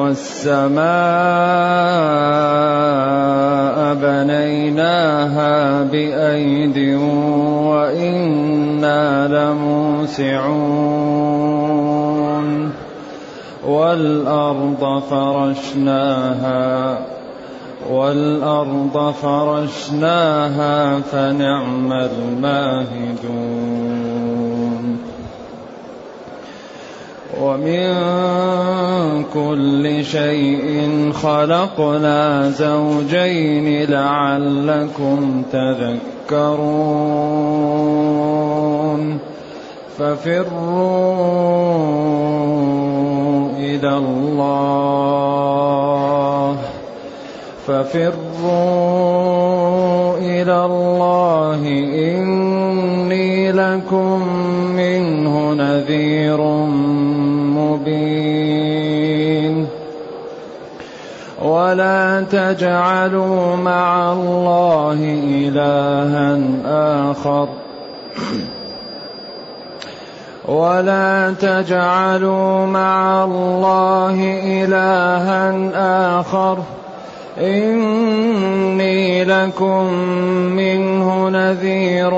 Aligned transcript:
والسماء 0.00 0.80
بنيناها 3.94 5.82
بأيد 5.82 6.78
وإنا 7.68 9.28
لموسعون 9.28 10.50
والأرض 13.66 15.02
فرشناها 15.10 16.98
والأرض 17.90 19.14
فرشناها 19.22 21.00
فنعم 21.00 21.92
الماهدون 21.92 23.89
ومن 27.40 29.24
كل 29.34 30.04
شيء 30.04 30.90
خلقنا 31.12 32.50
زوجين 32.50 33.90
لعلكم 33.90 35.42
تذكرون 35.52 36.90
ففروا 39.98 41.20
إلى 43.58 43.96
الله 43.96 44.90
ففروا 47.66 48.90
إلى 50.18 50.64
الله 50.64 50.79
ولا 61.70 62.26
تجعلوا 62.30 63.56
مع 63.56 64.12
الله 64.12 64.98
إلها 65.24 66.40
آخر. 67.10 67.48
ولا 70.48 71.34
تجعلوا 71.40 72.66
مع 72.66 73.24
الله 73.24 74.16
إلها 74.44 75.50
آخر. 76.20 76.58
إني 77.38 79.24
لكم 79.24 79.84
منه 80.56 81.28
نذير 81.28 82.14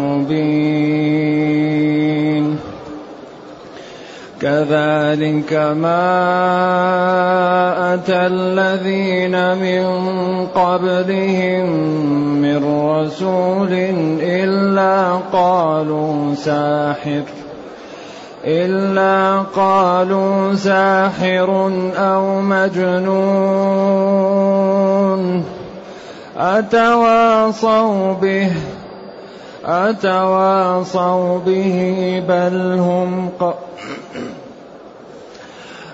مبين. 0.00 1.89
كذلك 4.40 5.52
ما 5.76 5.94
أتى 7.94 8.26
الذين 8.26 9.58
من 9.58 9.84
قبلهم 10.46 11.66
من 12.40 12.88
رسول 12.90 13.72
إلا 14.20 15.12
قالوا 15.32 16.34
ساحر 16.34 17.22
إلا 18.44 19.42
قالوا 19.56 20.54
ساحر 20.54 21.70
أو 21.96 22.40
مجنون. 22.40 24.10
أتواصوا 26.38 28.12
به 28.12 28.52
أتواصوا 29.64 31.38
به 31.38 32.22
بل 32.28 32.78
هم 32.78 33.28
ق... 33.40 33.54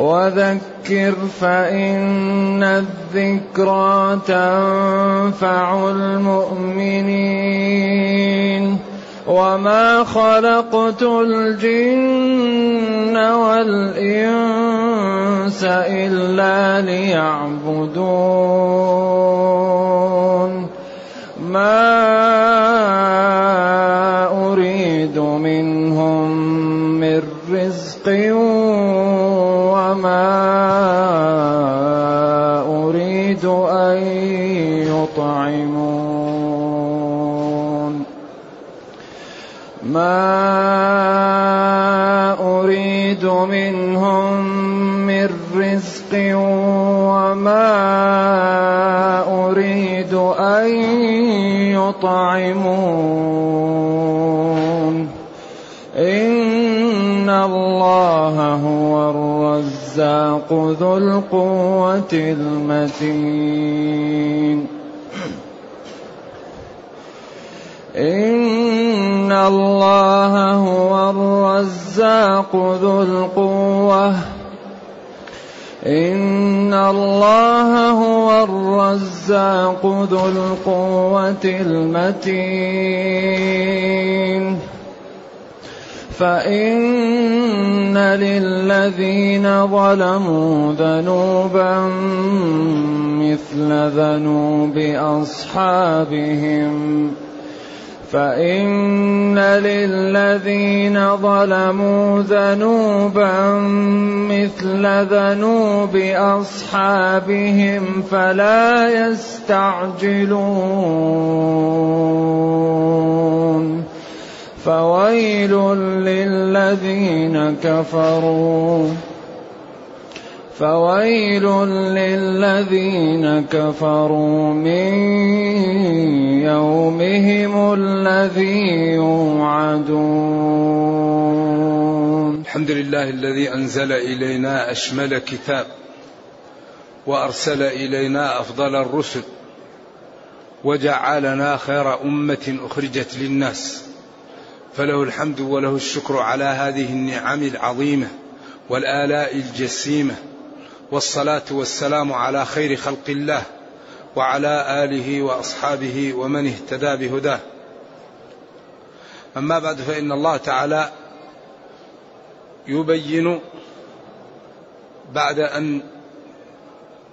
وذكر 0.00 1.14
فإن 1.40 2.62
الذكرى 2.62 4.18
تنفع 4.26 5.90
المؤمنين 5.90 7.60
وما 9.28 10.04
خلقت 10.04 11.02
الجن 11.02 12.36
والإنس 13.16 14.44
إلا 15.64 16.80
ليعبدون 16.80 18.40
ما 21.40 22.00
أريد 24.52 25.18
منهم 25.18 26.30
من 27.00 27.22
رزق 27.52 28.08
ما 39.92 40.30
أريد 42.40 43.24
منهم 43.24 44.46
من 45.06 45.28
رزق 45.56 46.12
وما 47.10 47.70
أريد 49.46 50.14
أن 50.38 50.68
يطعمون 51.74 53.00
إن 55.96 57.30
الله 57.30 58.54
هو 58.54 59.10
الرزاق 59.10 60.52
ذو 60.80 60.96
القوة 60.96 62.12
المتين 62.12 63.20
إن 67.96 68.59
الله 69.48 70.52
هو 70.52 71.10
الرزاق 71.10 72.56
ذو 72.82 73.02
القوة 73.02 74.14
إن 75.86 76.74
الله 76.74 77.90
هو 77.90 78.44
الرزاق 78.44 80.06
ذو 80.10 80.28
القوة 80.28 81.44
المتين 81.44 83.00
فإن 86.18 87.98
للذين 87.98 89.66
ظلموا 89.66 90.72
ذنوبا 90.72 91.88
مثل 93.20 93.68
ذنوب 93.88 94.78
أصحابهم 95.22 96.70
فإن 98.12 99.38
للذين 99.38 101.16
ظلموا 101.16 102.22
ذنوبا 102.22 103.58
مثل 104.30 104.86
ذنوب 104.86 105.96
أصحابهم 106.14 108.02
فلا 108.10 108.90
يستعجلون. 109.08 110.40
فويل 114.64 115.52
للذين 116.04 117.56
كفروا. 117.62 118.88
فويل 120.60 121.46
للذين 121.96 123.46
كفروا 123.50 124.52
من 124.52 124.94
يومهم 126.44 127.74
الذي 127.74 128.68
يوعدون. 128.94 130.00
الحمد 132.40 132.70
لله 132.70 133.08
الذي 133.10 133.54
أنزل 133.54 133.92
إلينا 133.92 134.70
أشمل 134.70 135.18
كتاب 135.18 135.66
وأرسل 137.06 137.62
إلينا 137.62 138.40
أفضل 138.40 138.76
الرسل 138.76 139.22
وجعلنا 140.64 141.56
خير 141.56 142.02
أمة 142.02 142.58
أخرجت 142.64 143.16
للناس. 143.20 143.84
فله 144.74 145.02
الحمد 145.02 145.40
وله 145.40 145.76
الشكر 145.76 146.16
على 146.16 146.44
هذه 146.44 146.92
النعم 146.92 147.42
العظيمة 147.42 148.08
والآلاء 148.68 149.36
الجسيمة 149.36 150.14
والصلاة 150.90 151.42
والسلام 151.50 152.12
على 152.12 152.44
خير 152.44 152.76
خلق 152.76 153.08
الله 153.08 153.42
وعلى 154.16 154.84
آله 154.84 155.22
وأصحابه 155.22 156.14
ومن 156.14 156.46
اهتدى 156.46 157.08
بهداه. 157.08 157.40
أما 159.36 159.58
بعد 159.58 159.80
فإن 159.80 160.12
الله 160.12 160.36
تعالى 160.36 160.90
يبين 162.66 163.40
بعد 165.12 165.38
أن 165.38 165.82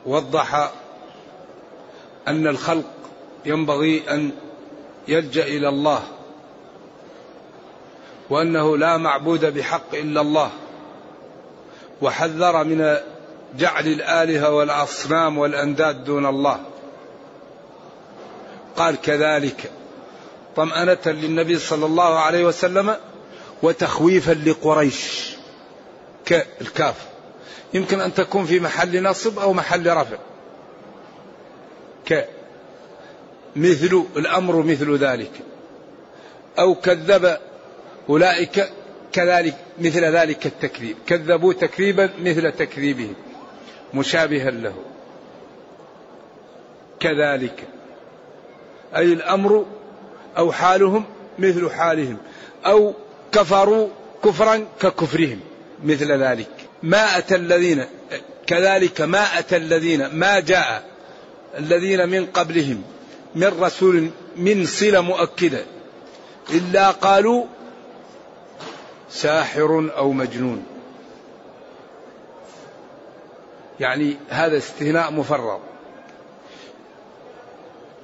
وضح 0.05 0.71
أن 2.27 2.47
الخلق 2.47 2.85
ينبغي 3.45 4.03
أن 4.09 4.31
يلجأ 5.07 5.43
إلى 5.43 5.69
الله 5.69 6.03
وأنه 8.29 8.77
لا 8.77 8.97
معبود 8.97 9.45
بحق 9.45 9.95
إلا 9.95 10.21
الله 10.21 10.51
وحذر 12.01 12.63
من 12.63 12.97
جعل 13.55 13.87
الآلهة 13.87 14.51
والأصنام 14.51 15.37
والأنداد 15.37 16.03
دون 16.03 16.25
الله. 16.25 16.59
قال 18.75 19.01
كذلك 19.01 19.71
طمأنة 20.55 20.97
للنبي 21.05 21.59
صلى 21.59 21.85
الله 21.85 22.19
عليه 22.19 22.45
وسلم 22.45 22.95
وتخويفا 23.63 24.31
لقريش 24.31 25.31
كالكاف. 26.25 26.95
يمكن 27.73 28.01
أن 28.01 28.13
تكون 28.13 28.45
في 28.45 28.59
محل 28.59 29.03
نصب 29.03 29.39
أو 29.39 29.53
محل 29.53 29.97
رفع. 29.97 30.17
ك 32.09 32.27
مثل 33.55 34.03
الأمر 34.17 34.55
مثل 34.55 34.97
ذلك. 34.97 35.31
أو 36.59 36.75
كذب 36.75 37.37
أولئك 38.09 38.69
كذلك 39.11 39.55
مثل 39.79 40.05
ذلك 40.05 40.45
التكذيب. 40.45 40.97
كذبوا 41.07 41.53
تكذيبا 41.53 42.09
مثل 42.19 42.51
تكذيبهم. 42.51 43.15
مشابها 43.93 44.51
له. 44.51 44.73
كذلك. 46.99 47.67
أي 48.95 49.13
الأمر 49.13 49.65
أو 50.37 50.51
حالهم 50.51 51.05
مثل 51.39 51.71
حالهم. 51.71 52.17
أو 52.65 52.93
كفروا 53.31 53.87
كفرا 54.23 54.65
ككفرهم 54.79 55.39
مثل 55.83 56.11
ذلك. 56.11 56.49
ما 56.83 57.17
أتى 57.17 57.35
الذين 57.35 57.85
كذلك 58.47 59.01
ما 59.01 59.39
أتى 59.39 59.57
الذين 59.57 60.05
ما 60.07 60.39
جاء 60.39 60.83
الذين 61.57 62.09
من 62.09 62.25
قبلهم 62.25 62.83
من 63.35 63.47
رسول 63.59 64.09
من 64.37 64.65
صلة 64.65 65.01
مؤكدة. 65.01 65.65
إلا 66.49 66.91
قالوا 66.91 67.45
ساحر 69.09 69.91
أو 69.97 70.11
مجنون. 70.11 70.76
يعني 73.79 74.17
هذا 74.29 74.57
استثناء 74.57 75.11
مفرط 75.11 75.59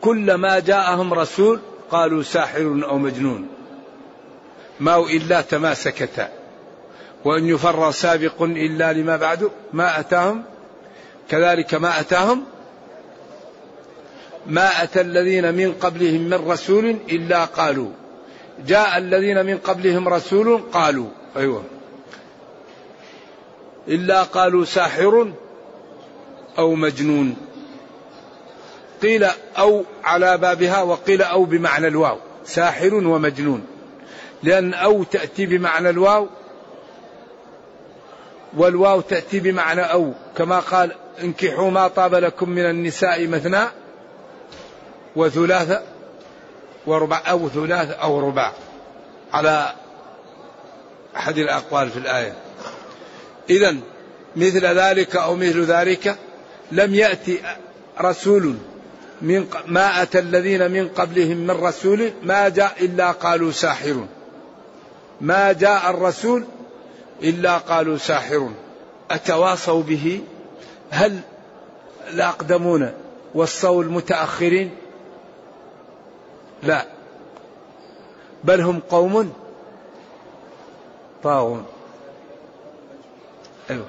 كلما 0.02 0.60
جاءهم 0.60 1.14
رسول 1.14 1.60
قالوا 1.92 2.24
ساحر 2.24 2.81
أو 2.90 2.98
مجنون. 2.98 3.48
ما 4.80 4.98
إلا 4.98 5.42
تماسكتا. 5.42 6.30
وأن 7.25 7.48
يفر 7.48 7.92
سابق 7.92 8.42
إلا 8.42 8.94
لما 8.94 9.18
بعد 9.18 9.52
ما 9.74 10.00
أتاهم. 10.00 10.44
كذلك 11.30 11.74
ما 11.74 12.00
أتاهم. 12.00 12.44
ما 14.48 14.84
أتى 14.84 15.02
الذين 15.02 15.54
من 15.54 15.74
قبلهم 15.74 16.22
من 16.22 16.52
رسول 16.52 16.86
إلا 17.10 17.46
قالوا. 17.46 17.90
جاء 18.68 18.98
الذين 18.98 19.46
من 19.46 19.58
قبلهم 19.58 20.10
رسول 20.10 20.62
قالوا. 20.74 21.10
أيوة. 21.38 21.64
إلا 23.88 24.24
قالوا 24.24 24.66
ساحر 24.66 25.34
أو 26.58 26.76
مجنون. 26.76 27.36
قيل 29.02 29.28
أو 29.58 29.84
على 30.04 30.38
بابها 30.38 30.82
وقيل 30.82 31.22
أو 31.22 31.46
بمعنى 31.46 31.88
الواو. 31.88 32.18
ساحر 32.46 32.94
ومجنون. 32.94 33.66
لأن 34.44 34.74
أو 34.74 35.04
تأتي 35.04 35.46
بمعنى 35.46 35.90
الواو 35.90 36.28
والواو 38.58 39.02
تأتي 39.02 39.40
بمعنى 39.40 39.82
أو. 39.82 40.14
كما 40.38 40.60
قال 40.60 40.92
انكحوا 41.24 41.72
ما 41.72 41.88
طاب 41.88 42.16
لكم 42.16 42.50
من 42.50 42.66
النساء 42.70 43.28
مثنى 43.28 43.64
وثلاثة 45.16 45.82
وربع 46.86 47.22
أو 47.30 47.50
ثلاث 47.50 47.92
أو 47.92 48.20
رباع 48.20 48.52
على 49.34 49.74
أحد 51.16 51.38
الأقوال 51.38 51.90
في 51.90 51.98
الآية. 51.98 52.34
إذا 53.50 53.76
مثل 54.36 54.66
ذلك 54.66 55.16
أو 55.16 55.36
مثل 55.36 55.64
ذلك 55.64 56.18
لم 56.74 56.96
يأتي 56.96 57.42
رسول 58.02 58.56
من 59.22 59.48
ما 59.68 60.02
أتى 60.02 60.20
الذين 60.20 60.72
من 60.72 60.90
قبلهم 60.90 61.38
من 61.38 61.52
رسول 61.52 62.12
ما 62.24 62.50
جاء 62.50 62.86
إلا 62.86 63.12
قالوا 63.12 63.52
ساحر 63.52 64.06
ما 65.22 65.52
جاء 65.52 65.90
الرسول 65.90 66.44
إلا 67.24 67.58
قالوا 67.58 67.98
ساحر 67.98 68.50
أتواصوا 69.12 69.84
به؟ 69.84 70.22
هل 70.90 71.20
الأقدمون 72.14 72.92
وصوا 73.36 73.84
المتأخرين؟ 73.84 74.72
لا. 76.64 76.86
بل 78.44 78.62
هم 78.62 78.80
قوم 78.90 79.34
طاغون. 81.24 81.66
أيوة. 83.69 83.86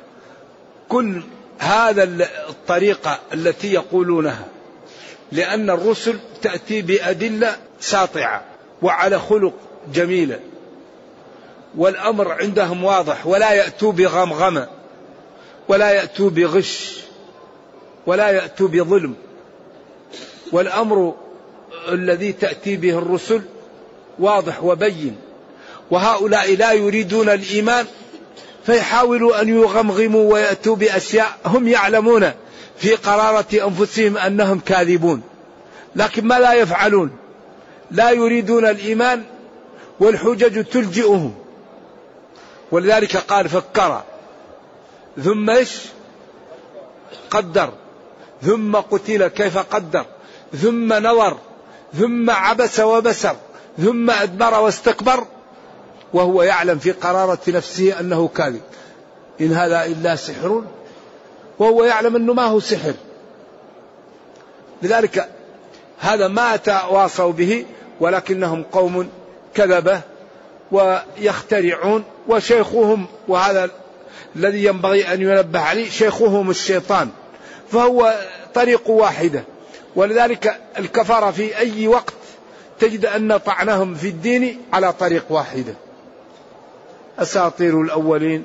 كل 0.88 1.22
هذا 1.64 2.02
الطريقة 2.48 3.18
التي 3.34 3.72
يقولونها. 3.72 4.46
لأن 5.32 5.70
الرسل 5.70 6.18
تأتي 6.42 6.82
بأدلة 6.82 7.56
ساطعة 7.80 8.44
وعلى 8.82 9.18
خلق 9.18 9.52
جميلة. 9.94 10.40
والأمر 11.76 12.32
عندهم 12.32 12.84
واضح 12.84 13.26
ولا 13.26 13.52
يأتوا 13.52 13.92
بغمغمة 13.92 14.68
ولا 15.68 15.90
يأتوا 15.90 16.30
بغش 16.30 16.98
ولا 18.06 18.30
يأتوا 18.30 18.68
بظلم. 18.68 19.14
والأمر 20.52 21.14
الذي 21.88 22.32
تأتي 22.32 22.76
به 22.76 22.98
الرسل 22.98 23.42
واضح 24.18 24.64
وبين. 24.64 25.16
وهؤلاء 25.90 26.56
لا 26.56 26.72
يريدون 26.72 27.28
الإيمان 27.28 27.86
فيحاولوا 28.66 29.40
أن 29.40 29.48
يغمغموا 29.48 30.32
ويأتوا 30.32 30.76
بأشياء 30.76 31.38
هم 31.46 31.68
يعلمون 31.68 32.32
في 32.76 32.94
قرارة 32.94 33.46
أنفسهم 33.52 34.16
أنهم 34.16 34.60
كاذبون. 34.66 35.22
لكن 35.96 36.26
ما 36.26 36.38
لا 36.38 36.52
يفعلون؟ 36.52 37.10
لا 37.90 38.10
يريدون 38.10 38.66
الإيمان 38.66 39.22
والحجج 40.00 40.64
تلجئهم. 40.64 41.34
ولذلك 42.70 43.16
قال 43.16 43.48
فكر. 43.48 44.02
ثم 45.24 45.50
إيش؟ 45.50 45.78
قدر. 47.30 47.72
ثم 48.42 48.76
قتل 48.76 49.28
كيف 49.28 49.58
قدر. 49.58 50.04
ثم 50.62 50.92
نظر 50.92 51.38
ثم 51.98 52.30
عبس 52.30 52.80
وبسر. 52.80 53.36
ثم 53.78 54.10
أدبر 54.10 54.60
واستكبر. 54.60 55.24
وهو 56.14 56.42
يعلم 56.42 56.78
في 56.78 56.92
قرارة 56.92 57.38
نفسه 57.48 58.00
أنه 58.00 58.28
كاذب. 58.28 58.60
إن 59.40 59.52
هذا 59.52 59.84
إلا 59.84 60.16
سحر 60.16 60.62
وهو 61.58 61.84
يعلم 61.84 62.16
أنه 62.16 62.32
ما 62.32 62.44
هو 62.44 62.60
سحر. 62.60 62.94
لذلك 64.82 65.28
هذا 65.98 66.28
ما 66.28 66.56
تواصوا 66.56 67.32
به 67.32 67.64
ولكنهم 68.00 68.62
قوم 68.62 69.08
كذبة 69.54 70.00
ويخترعون 70.72 72.04
وشيخهم 72.28 73.06
وهذا 73.28 73.70
الذي 74.36 74.64
ينبغي 74.64 75.12
أن 75.12 75.22
ينبه 75.22 75.60
عليه 75.60 75.90
شيخهم 75.90 76.50
الشيطان. 76.50 77.08
فهو 77.72 78.14
طريق 78.54 78.90
واحدة. 78.90 79.44
ولذلك 79.96 80.60
الكفر 80.78 81.32
في 81.32 81.58
أي 81.58 81.88
وقت 81.88 82.14
تجد 82.80 83.06
أن 83.06 83.36
طعنهم 83.36 83.94
في 83.94 84.08
الدين 84.08 84.62
على 84.72 84.92
طريق 84.92 85.24
واحدة. 85.30 85.74
أساطير 87.18 87.80
الأولين 87.80 88.44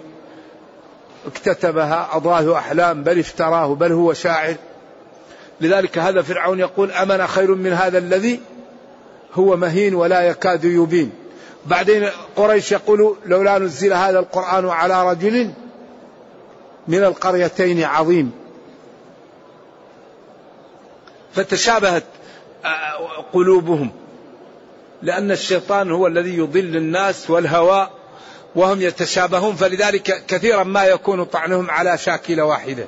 اكتتبها 1.26 2.10
أضاه 2.12 2.58
أحلام 2.58 3.04
بل 3.04 3.20
افتراه 3.20 3.76
بل 3.76 3.92
هو 3.92 4.14
شاعر. 4.14 4.56
لذلك 5.62 5.98
هذا 5.98 6.22
فرعون 6.22 6.60
يقول 6.60 6.92
أمن 6.92 7.28
خير 7.28 7.56
من 7.56 7.74
هذا 7.74 7.98
الذي 7.98 8.40
هو 9.34 9.58
مهين 9.58 9.96
ولا 9.96 10.22
يكاد 10.22 10.64
يبين. 10.66 11.12
بعدين 11.66 12.10
قريش 12.36 12.72
يقول 12.72 13.16
لولا 13.26 13.60
نزل 13.60 13.94
هذا 13.94 14.20
القرآن 14.20 14.70
على 14.70 15.12
رجل 15.12 15.52
من 16.88 17.04
القريتين 17.04 17.84
عظيم. 17.84 18.32
فتشابهت 21.34 22.04
آه، 22.66 23.24
قلوبهم 23.34 23.92
لأن 25.02 25.32
الشيطان 25.32 25.92
هو 25.92 26.08
الذي 26.08 26.38
يضل 26.38 26.76
الناس 26.78 27.30
والهوى 27.30 27.90
وهم 28.56 28.82
يتشابهون 28.82 29.56
فلذلك 29.56 30.26
كثيرا 30.26 30.64
ما 30.64 30.84
يكون 30.84 31.24
طعنهم 31.24 31.72
على 31.72 31.98
شاكلة 31.98 32.44
واحدة. 32.44 32.88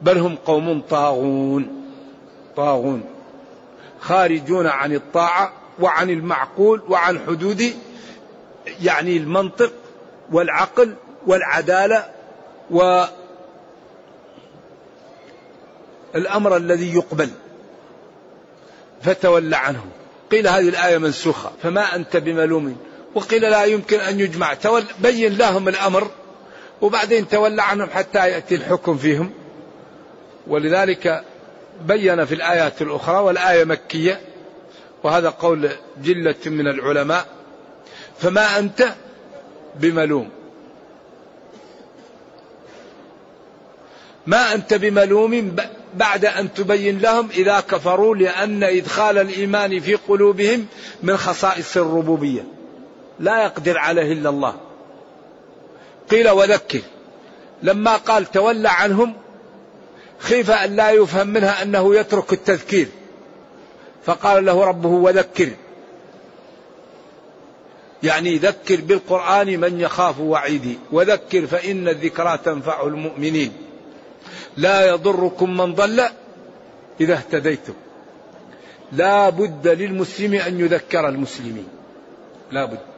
بل 0.00 0.18
هم 0.18 0.36
قوم 0.36 0.82
طاغون 0.90 1.84
طاغون. 2.56 3.04
خارجون 4.00 4.66
عن 4.66 4.94
الطاعة 4.94 5.52
وعن 5.80 6.10
المعقول 6.10 6.82
وعن 6.88 7.20
حدود 7.26 7.72
يعني 8.82 9.16
المنطق 9.16 9.72
والعقل 10.32 10.94
والعدالة 11.26 12.10
والأمر 16.14 16.56
الذي 16.56 16.94
يقبل. 16.94 17.30
فتولى 19.02 19.56
عنه 19.56 19.84
قيل 20.30 20.48
هذه 20.48 20.68
الآية 20.68 20.98
منسوخة. 20.98 21.52
فما 21.62 21.94
أنت 21.94 22.16
بملوم. 22.16 22.76
وقيل 23.14 23.42
لا 23.42 23.64
يمكن 23.64 24.00
أن 24.00 24.20
يجمع. 24.20 24.54
تول 24.54 24.84
بين 24.98 25.36
لهم 25.36 25.68
الأمر 25.68 26.10
وبعدين 26.80 27.28
تولى 27.28 27.62
عنهم 27.62 27.90
حتى 27.90 28.18
يأتي 28.18 28.54
الحكم 28.54 28.96
فيهم. 28.96 29.30
ولذلك 30.46 31.24
بين 31.86 32.24
في 32.24 32.34
الآيات 32.34 32.82
الأخرى 32.82 33.18
والآية 33.18 33.64
مكية 33.64 34.20
وهذا 35.02 35.28
قول 35.28 35.70
جلة 36.02 36.34
من 36.46 36.68
العلماء 36.68 37.26
فما 38.18 38.58
أنت 38.58 38.94
بملوم. 39.76 40.30
ما 44.26 44.54
أنت 44.54 44.74
بملوم 44.74 45.56
بعد 45.94 46.24
أن 46.24 46.54
تبين 46.54 46.98
لهم 46.98 47.28
إذا 47.30 47.60
كفروا 47.60 48.16
لأن 48.16 48.62
إدخال 48.62 49.18
الإيمان 49.18 49.80
في 49.80 49.94
قلوبهم 49.94 50.66
من 51.02 51.16
خصائص 51.16 51.76
الربوبية. 51.76 52.57
لا 53.20 53.42
يقدر 53.42 53.78
عليه 53.78 54.12
إلا 54.12 54.30
الله. 54.30 54.54
قيل 56.10 56.28
وذكر. 56.28 56.80
لما 57.62 57.96
قال 57.96 58.26
تولى 58.26 58.68
عنهم 58.68 59.14
خيف 60.18 60.50
أن 60.50 60.76
لا 60.76 60.90
يفهم 60.90 61.28
منها 61.28 61.62
أنه 61.62 61.94
يترك 61.94 62.32
التذكير. 62.32 62.88
فقال 64.04 64.44
له 64.44 64.64
ربه 64.64 64.88
وذكر. 64.88 65.48
يعني 68.02 68.36
ذكر 68.36 68.80
بالقرآن 68.80 69.60
من 69.60 69.80
يخاف 69.80 70.20
وعيدي. 70.20 70.78
وذكر 70.92 71.46
فإن 71.46 71.88
الذكرى 71.88 72.38
تنفع 72.44 72.86
المؤمنين. 72.86 73.52
لا 74.56 74.88
يضركم 74.88 75.56
من 75.56 75.74
ضل 75.74 76.02
إذا 77.00 77.14
اهتديتم. 77.14 77.74
لا 78.92 79.28
بد 79.28 79.68
للمسلم 79.68 80.34
أن 80.34 80.60
يذكر 80.60 81.08
المسلمين. 81.08 81.68
لا 82.50 82.64
بد. 82.64 82.97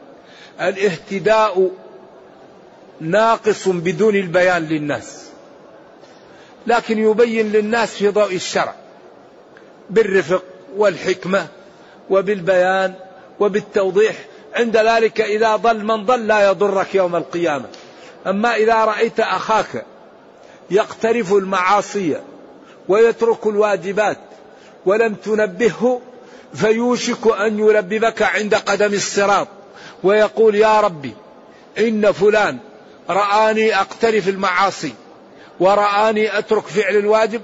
الاهتداء 0.61 1.71
ناقص 3.01 3.67
بدون 3.67 4.15
البيان 4.15 4.63
للناس 4.63 5.21
لكن 6.67 6.99
يبين 6.99 7.51
للناس 7.51 7.93
في 7.95 8.07
ضوء 8.09 8.35
الشرع 8.35 8.75
بالرفق 9.89 10.43
والحكمة 10.77 11.47
وبالبيان 12.09 12.93
وبالتوضيح. 13.39 14.15
عند 14.55 14.77
ذلك 14.77 15.21
إذا 15.21 15.55
ضل 15.55 15.83
من 15.83 16.05
ضل 16.05 16.27
لا 16.27 16.49
يضرك 16.49 16.95
يوم 16.95 17.15
القيامة. 17.15 17.65
أما 18.27 18.55
إذا 18.55 18.75
رأيت 18.75 19.19
أخاك 19.19 19.85
يقترف 20.71 21.33
المعاصي 21.33 22.21
ويترك 22.87 23.47
الواجبات 23.47 24.17
ولم 24.85 25.13
تنبهه 25.13 26.01
فيوشك 26.53 27.27
أن 27.27 27.59
يلببك 27.59 28.21
عند 28.21 28.55
قدم 28.55 28.93
الصراط. 28.93 29.47
ويقول 30.03 30.55
يا 30.55 30.81
ربي 30.81 31.13
إن 31.79 32.11
فلان 32.11 32.57
رآني 33.09 33.75
أقترف 33.75 34.29
المعاصي 34.29 34.93
ورآني 35.59 36.37
أترك 36.37 36.67
فعل 36.67 36.95
الواجب 36.95 37.41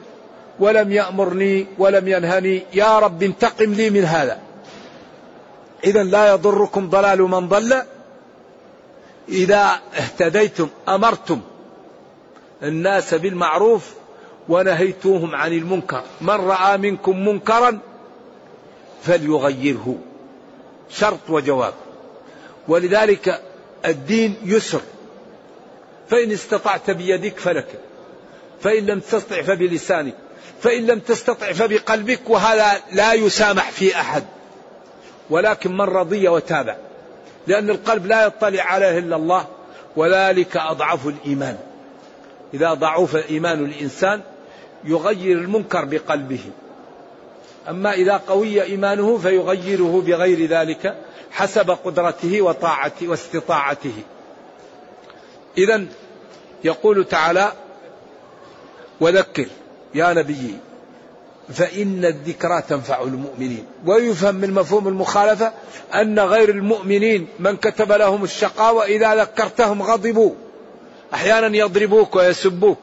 ولم 0.60 0.92
يأمرني 0.92 1.68
ولم 1.78 2.08
ينهني. 2.08 2.64
يا 2.74 3.00
رب 3.00 3.24
انتقم 3.24 3.74
لي 3.74 3.90
من 3.90 4.04
هذا. 4.04 4.40
إذا 5.84 6.04
لا 6.04 6.34
يضركم 6.34 6.90
ضلال 6.90 7.22
من 7.22 7.48
ضل. 7.48 7.82
إذا 9.30 9.80
اهتديتم 9.98 10.68
أمرتم 10.88 11.42
الناس 12.64 13.14
بالمعروف 13.14 13.94
ونهيتوهم 14.50 15.36
عن 15.36 15.54
المنكر. 15.54 16.04
من 16.22 16.30
رأى 16.30 16.78
منكم 16.78 17.28
منكرا 17.28 17.80
فليغيره. 19.04 19.96
شرط 20.90 21.30
وجواب. 21.30 21.74
ولذلك 22.68 23.42
الدين 23.86 24.36
يسر. 24.44 24.82
فإن 26.10 26.32
استطعت 26.32 26.92
بيدك 26.92 27.40
فلك. 27.40 27.68
فإن 28.62 28.86
لم 28.86 29.00
تستطع 29.00 29.42
فبلسانك. 29.42 30.14
فإن 30.62 30.86
لم 30.86 31.00
تستطع 31.00 31.52
فبقلبك 31.52 32.30
وهذا 32.30 32.82
لا 32.92 33.14
يسامح 33.14 33.72
في 33.72 33.96
أحد. 33.96 34.24
ولكن 35.30 35.78
من 35.78 35.82
رضي 35.82 36.28
وتابع. 36.28 36.76
لأن 37.48 37.70
القلب 37.70 38.06
لا 38.06 38.26
يطلع 38.26 38.64
عليه 38.64 38.98
إلا 38.98 39.16
الله. 39.16 39.48
وذلك 39.96 40.58
أضعف 40.58 41.08
الإيمان. 41.08 41.58
إذا 42.54 42.74
ضعف 42.74 43.30
إيمان 43.30 43.66
الإنسان 43.66 44.22
يغير 44.84 45.38
المنكر 45.38 45.86
بقلبه. 45.86 46.42
أما 47.70 47.94
إذا 47.94 48.18
قوي 48.18 48.64
إيمانه 48.64 49.18
فيغيره 49.18 50.04
بغير 50.06 50.50
ذلك 50.50 50.96
حسب 51.32 51.72
قدرته 51.72 52.42
وطاعته 52.42 53.08
واستطاعته. 53.08 53.94
إذا 55.58 55.86
يقول 56.64 57.06
تعالى 57.06 57.52
وذكر 59.00 59.48
يا 59.96 60.14
نبي 60.14 60.56
فإن 61.50 62.06
الذكرى 62.06 62.62
تنفع 62.62 63.04
المؤمنين. 63.04 63.66
ويفهم 63.86 64.36
من 64.36 64.54
مفهوم 64.54 64.88
المخالفة 64.88 65.52
أن 65.94 66.20
غير 66.20 66.50
المؤمنين 66.50 67.28
من 67.40 67.58
كتب 67.58 67.92
لهم 67.92 68.24
الشقاء 68.24 68.76
وإذا 68.76 69.16
ذكرتهم 69.16 69.82
غضبوا. 69.82 70.32
أحيانا 71.14 71.58
يضربوك 71.58 72.16
ويسبوك. 72.16 72.80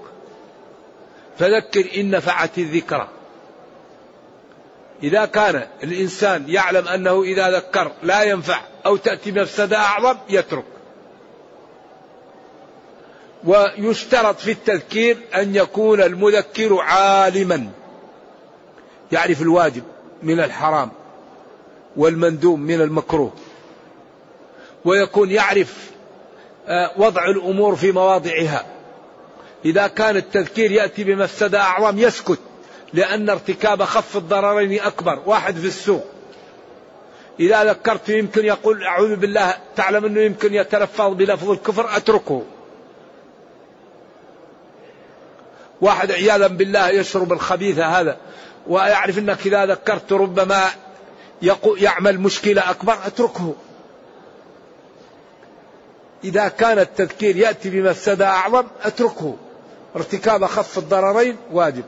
فذكر 1.38 2.00
إن 2.00 2.10
نفعت 2.10 2.58
الذكرى. 2.58 3.08
إذا 5.02 5.24
كان 5.24 5.66
الإنسان 5.82 6.44
يعلم 6.48 6.88
أنه 6.88 7.22
إذا 7.22 7.50
ذكر 7.50 7.92
لا 8.02 8.22
ينفع 8.22 8.60
أو 8.86 8.96
تأتي 8.96 9.32
مفسدة 9.32 9.76
أعظم 9.78 10.16
يترك. 10.28 10.64
ويشترط 13.44 14.38
في 14.38 14.50
التذكير 14.50 15.18
أن 15.34 15.56
يكون 15.56 16.02
المذكر 16.02 16.80
عالما. 16.80 17.70
يعرف 19.12 19.42
الواجب 19.42 19.82
من 20.22 20.40
الحرام 20.40 20.90
والمندوم 21.96 22.60
من 22.60 22.80
المكروه. 22.80 23.32
ويكون 24.84 25.30
يعرف 25.30 25.90
آه، 26.68 26.90
وضع 26.96 27.24
الأمور 27.24 27.76
في 27.76 27.92
مواضعها. 27.92 28.66
إذا 29.64 29.86
كان 29.86 30.16
التذكير 30.16 30.70
يأتي 30.70 31.04
بمفسدة 31.04 31.60
أعظم 31.60 31.98
يسكت. 31.98 32.38
لأن 32.94 33.30
ارتكاب 33.30 33.82
خف 33.82 34.16
الضررين 34.16 34.80
أكبر 34.80 35.22
واحد 35.26 35.56
في 35.56 35.66
السوق. 35.66 36.04
إذا 37.40 37.64
ذكرت 37.64 38.08
يمكن 38.08 38.44
يقول 38.44 38.84
أعوذ 38.84 39.16
بالله 39.16 39.54
تعلم 39.76 40.04
أنه 40.04 40.20
يمكن 40.20 40.54
يتلفظ 40.54 41.12
بلفظ 41.12 41.50
الكفر 41.50 41.96
أتركه. 41.96 42.42
واحد 45.80 46.12
عياذا 46.12 46.46
بالله 46.46 46.88
يشرب 46.88 47.32
الخبيث 47.32 47.78
هذا 47.78 48.16
ويعرف 48.66 49.18
أنك 49.18 49.46
إذا 49.46 49.66
ذكرت 49.66 50.12
ربما 50.12 50.64
يعمل 51.76 52.20
مشكلة 52.20 52.70
أكبر 52.70 52.96
أتركه. 53.06 53.54
إذا 56.24 56.48
كان 56.48 56.78
التذكير 56.78 57.36
يأتي 57.36 57.70
بمفسدة 57.70 58.28
أعظم 58.28 58.64
أتركه. 58.82 59.36
ارتكاب 59.96 60.42
أخف 60.42 60.78
الضررين 60.78 61.36
واجب. 61.52 61.84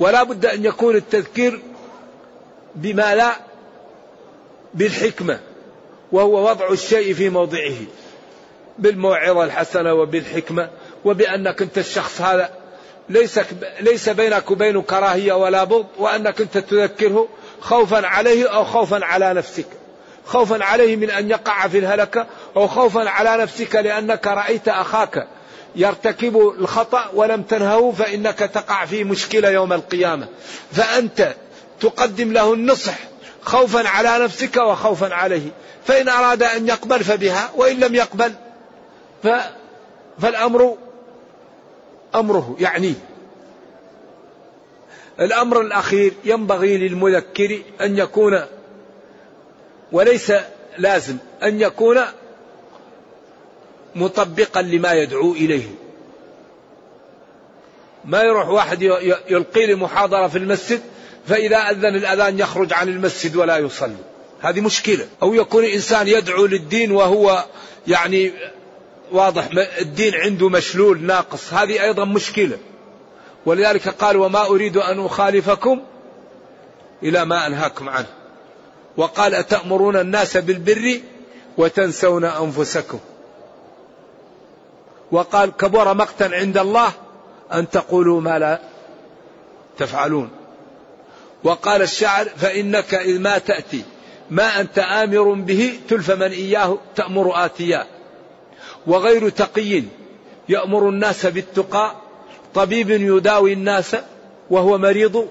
ولا 0.00 0.22
بد 0.22 0.46
أن 0.46 0.64
يكون 0.64 0.96
التذكير 0.96 1.60
بما 2.74 3.14
لا 3.14 3.36
بالحكمة 4.74 5.40
وهو 6.12 6.50
وضع 6.50 6.68
الشيء 6.70 7.14
في 7.14 7.28
موضعه 7.28 7.76
بالموعظة 8.78 9.44
الحسنة 9.44 9.94
وبالحكمة 9.94 10.70
وبأنك 11.04 11.62
أنت 11.62 11.78
الشخص 11.78 12.20
هذا 12.20 12.50
ليس 13.08 13.40
ليس 13.80 14.08
بينك 14.08 14.50
وبينه 14.50 14.82
كراهية 14.82 15.32
ولا 15.32 15.64
بغض 15.64 15.86
وأنك 15.98 16.40
أنت 16.40 16.58
تذكره 16.58 17.28
خوفا 17.60 18.06
عليه 18.06 18.54
أو 18.54 18.64
خوفا 18.64 19.04
على 19.04 19.34
نفسك. 19.34 19.66
خوفا 20.26 20.64
عليه 20.64 20.96
من 20.96 21.10
أن 21.10 21.30
يقع 21.30 21.68
في 21.68 21.78
الهلكة 21.78 22.26
أو 22.56 22.66
خوفا 22.66 23.08
على 23.08 23.42
نفسك 23.42 23.74
لأنك 23.74 24.26
رأيت 24.26 24.68
أخاك. 24.68 25.26
يرتكب 25.76 26.36
الخطأ 26.58 27.10
ولم 27.14 27.42
تنهه 27.42 27.92
فإنك 27.92 28.38
تقع 28.38 28.84
في 28.84 29.04
مشكلة 29.04 29.48
يوم 29.48 29.72
القيامة. 29.72 30.28
فأنت 30.72 31.34
تقدم 31.80 32.32
له 32.32 32.54
النصح 32.54 32.94
خوفا 33.42 33.88
على 33.88 34.24
نفسك 34.24 34.56
وخوفا 34.56 35.14
عليه. 35.14 35.50
فإن 35.86 36.08
أراد 36.08 36.42
أن 36.42 36.68
يقبل 36.68 37.04
فبها 37.04 37.50
وإن 37.56 37.80
لم 37.80 37.94
يقبل 37.94 38.32
ف 39.22 39.28
فالأمر 40.18 40.76
أمره 42.14 42.56
يعنيه 42.60 42.94
الأمر 45.20 45.60
الأخير 45.60 46.12
ينبغي 46.24 46.78
للمذكر 46.78 47.62
أن 47.80 47.98
يكون 47.98 48.40
وليس 49.92 50.32
لازم 50.78 51.16
أن 51.42 51.60
يكون 51.60 52.00
مطبقا 53.96 54.62
لما 54.62 54.92
يدعو 54.92 55.32
إليه. 55.32 55.66
ما 58.04 58.22
يروح 58.22 58.48
واحد 58.48 58.82
يلقي 59.28 59.66
لي 59.66 59.74
محاضرة 59.74 60.28
في 60.28 60.38
المسجد 60.38 60.80
فإذا 61.28 61.56
أذن 61.56 61.96
الأذان 61.96 62.38
يخرج 62.38 62.72
عن 62.72 62.88
المسجد 62.88 63.36
ولا 63.36 63.58
يصلي. 63.58 63.96
هذه 64.40 64.60
مشكلة. 64.60 65.06
أو 65.22 65.34
يكون 65.34 65.64
إنسان 65.64 66.08
يدعو 66.08 66.46
للدين 66.46 66.90
وهو 66.90 67.44
يعني 67.86 68.32
واضح 69.12 69.48
الدين 69.80 70.14
عنده 70.14 70.48
مشلول 70.48 71.02
ناقص. 71.02 71.52
هذه 71.52 71.82
أيضا 71.82 72.04
مشكلة. 72.04 72.58
ولذلك 73.46 73.88
قال 73.88 74.16
وما 74.16 74.46
أريد 74.46 74.76
أن 74.76 75.04
أخالفكم 75.04 75.82
إلى 77.02 77.24
ما 77.24 77.46
أنهاكم 77.46 77.88
عنه. 77.88 78.06
وقال 78.96 79.34
أتأمرون 79.34 79.96
الناس 79.96 80.36
بالبر 80.36 81.00
وتنسون 81.58 82.24
أنفسكم. 82.24 82.98
وقال 85.12 85.50
كبر 85.50 85.94
مقتا 85.94 86.24
عند 86.24 86.58
الله 86.58 86.92
أن 87.52 87.70
تقولوا 87.70 88.20
ما 88.20 88.38
لا 88.38 88.60
تفعلون. 89.78 90.30
وقال 91.44 91.82
الشاعر 91.82 92.24
فإنك 92.24 92.94
إذ 92.94 93.20
ما 93.20 93.38
تأتي 93.38 93.82
ما 94.30 94.60
أنت 94.60 94.78
آمر 94.78 95.32
به 95.32 95.80
تلف 95.88 96.10
من 96.10 96.30
إياه 96.32 96.78
تأمر 96.96 97.44
آتيا. 97.44 97.86
وغير 98.86 99.28
تقي 99.28 99.82
يأمر 100.48 100.88
الناس 100.88 101.26
بالتقى 101.26 101.94
طبيب 102.54 102.90
يداوي 102.90 103.52
الناس 103.52 103.96
وهو 104.50 104.78
مريض. 104.78 105.28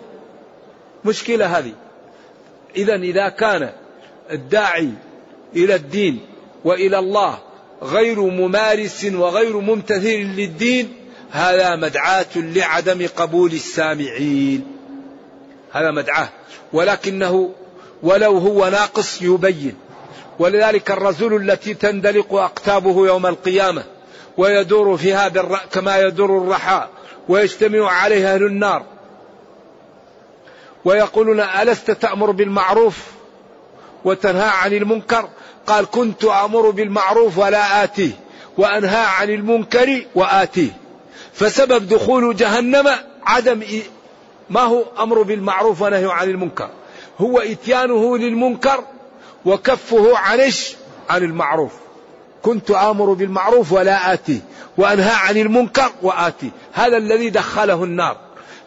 مشكلة 1.06 1.58
هذه. 1.58 1.74
إذا 2.76 2.96
إذا 2.96 3.30
كان 3.30 3.70
الداعي 4.32 4.90
إلى 5.56 5.76
الدين 5.76 6.20
وإلى 6.66 7.00
الله 7.00 7.40
غير 7.84 8.20
ممارس 8.20 9.06
وغير 9.14 9.60
ممتثل 9.60 10.18
للدين 10.18 10.94
هذا 11.32 11.76
مدعاة 11.76 12.36
لعدم 12.36 13.08
قبول 13.16 13.52
السامعين. 13.54 14.68
هذا 15.72 15.92
مدعاة. 15.92 16.30
ولكنه 16.74 17.52
ولو 18.04 18.38
هو 18.38 18.70
ناقص 18.70 19.22
يبين. 19.22 19.76
ولذلك 20.40 20.92
الرسول 20.92 21.50
التي 21.50 21.74
تندلق 21.74 22.34
أقتابه 22.34 23.08
يوم 23.08 23.26
القيامة 23.26 23.84
ويدور 24.38 24.98
فيها 24.98 25.30
كما 25.72 25.98
يدور 25.98 26.38
الرحى 26.38 26.88
ويجتمع 27.30 27.92
عليها 27.92 28.34
أهل 28.34 28.44
النار. 28.44 28.84
ويقولون 30.86 31.40
ألست 31.40 31.92
تأمر 31.92 32.32
بالمعروف 32.32 32.98
وتنهى 34.06 34.50
عن 34.50 34.74
المنكر؟ 34.74 35.30
قال 35.68 35.86
كنت 35.86 36.26
أمر 36.26 36.70
بالمعروف 36.70 37.38
ولا 37.38 37.84
آتيه 37.84 38.12
وأنهى 38.58 39.06
عن 39.06 39.30
المنكر 39.30 40.06
وآتيه. 40.16 40.78
فسبب 41.34 41.88
دخول 41.88 42.36
جهنم 42.36 42.90
عدم 43.26 43.64
ما 44.50 44.62
هو 44.62 44.84
أمر 45.00 45.22
بالمعروف 45.22 45.82
ونهي 45.82 46.12
عن 46.12 46.30
المنكر؟ 46.30 46.70
هو 47.20 47.40
إتيانه 47.40 48.18
للمنكر 48.18 48.84
وكفه 49.46 50.18
عن 50.18 50.52
عن 51.10 51.24
المعروف. 51.24 51.72
كنت 52.42 52.72
آمر 52.72 53.14
بالمعروف 53.14 53.72
ولا 53.72 54.14
آتيه 54.14 54.40
وأنهى 54.78 55.14
عن 55.14 55.38
المنكر 55.38 55.92
وآتيه. 56.02 56.50
هذا 56.74 56.98
الذي 56.98 57.30
دخله 57.30 57.84
النار. 57.84 58.18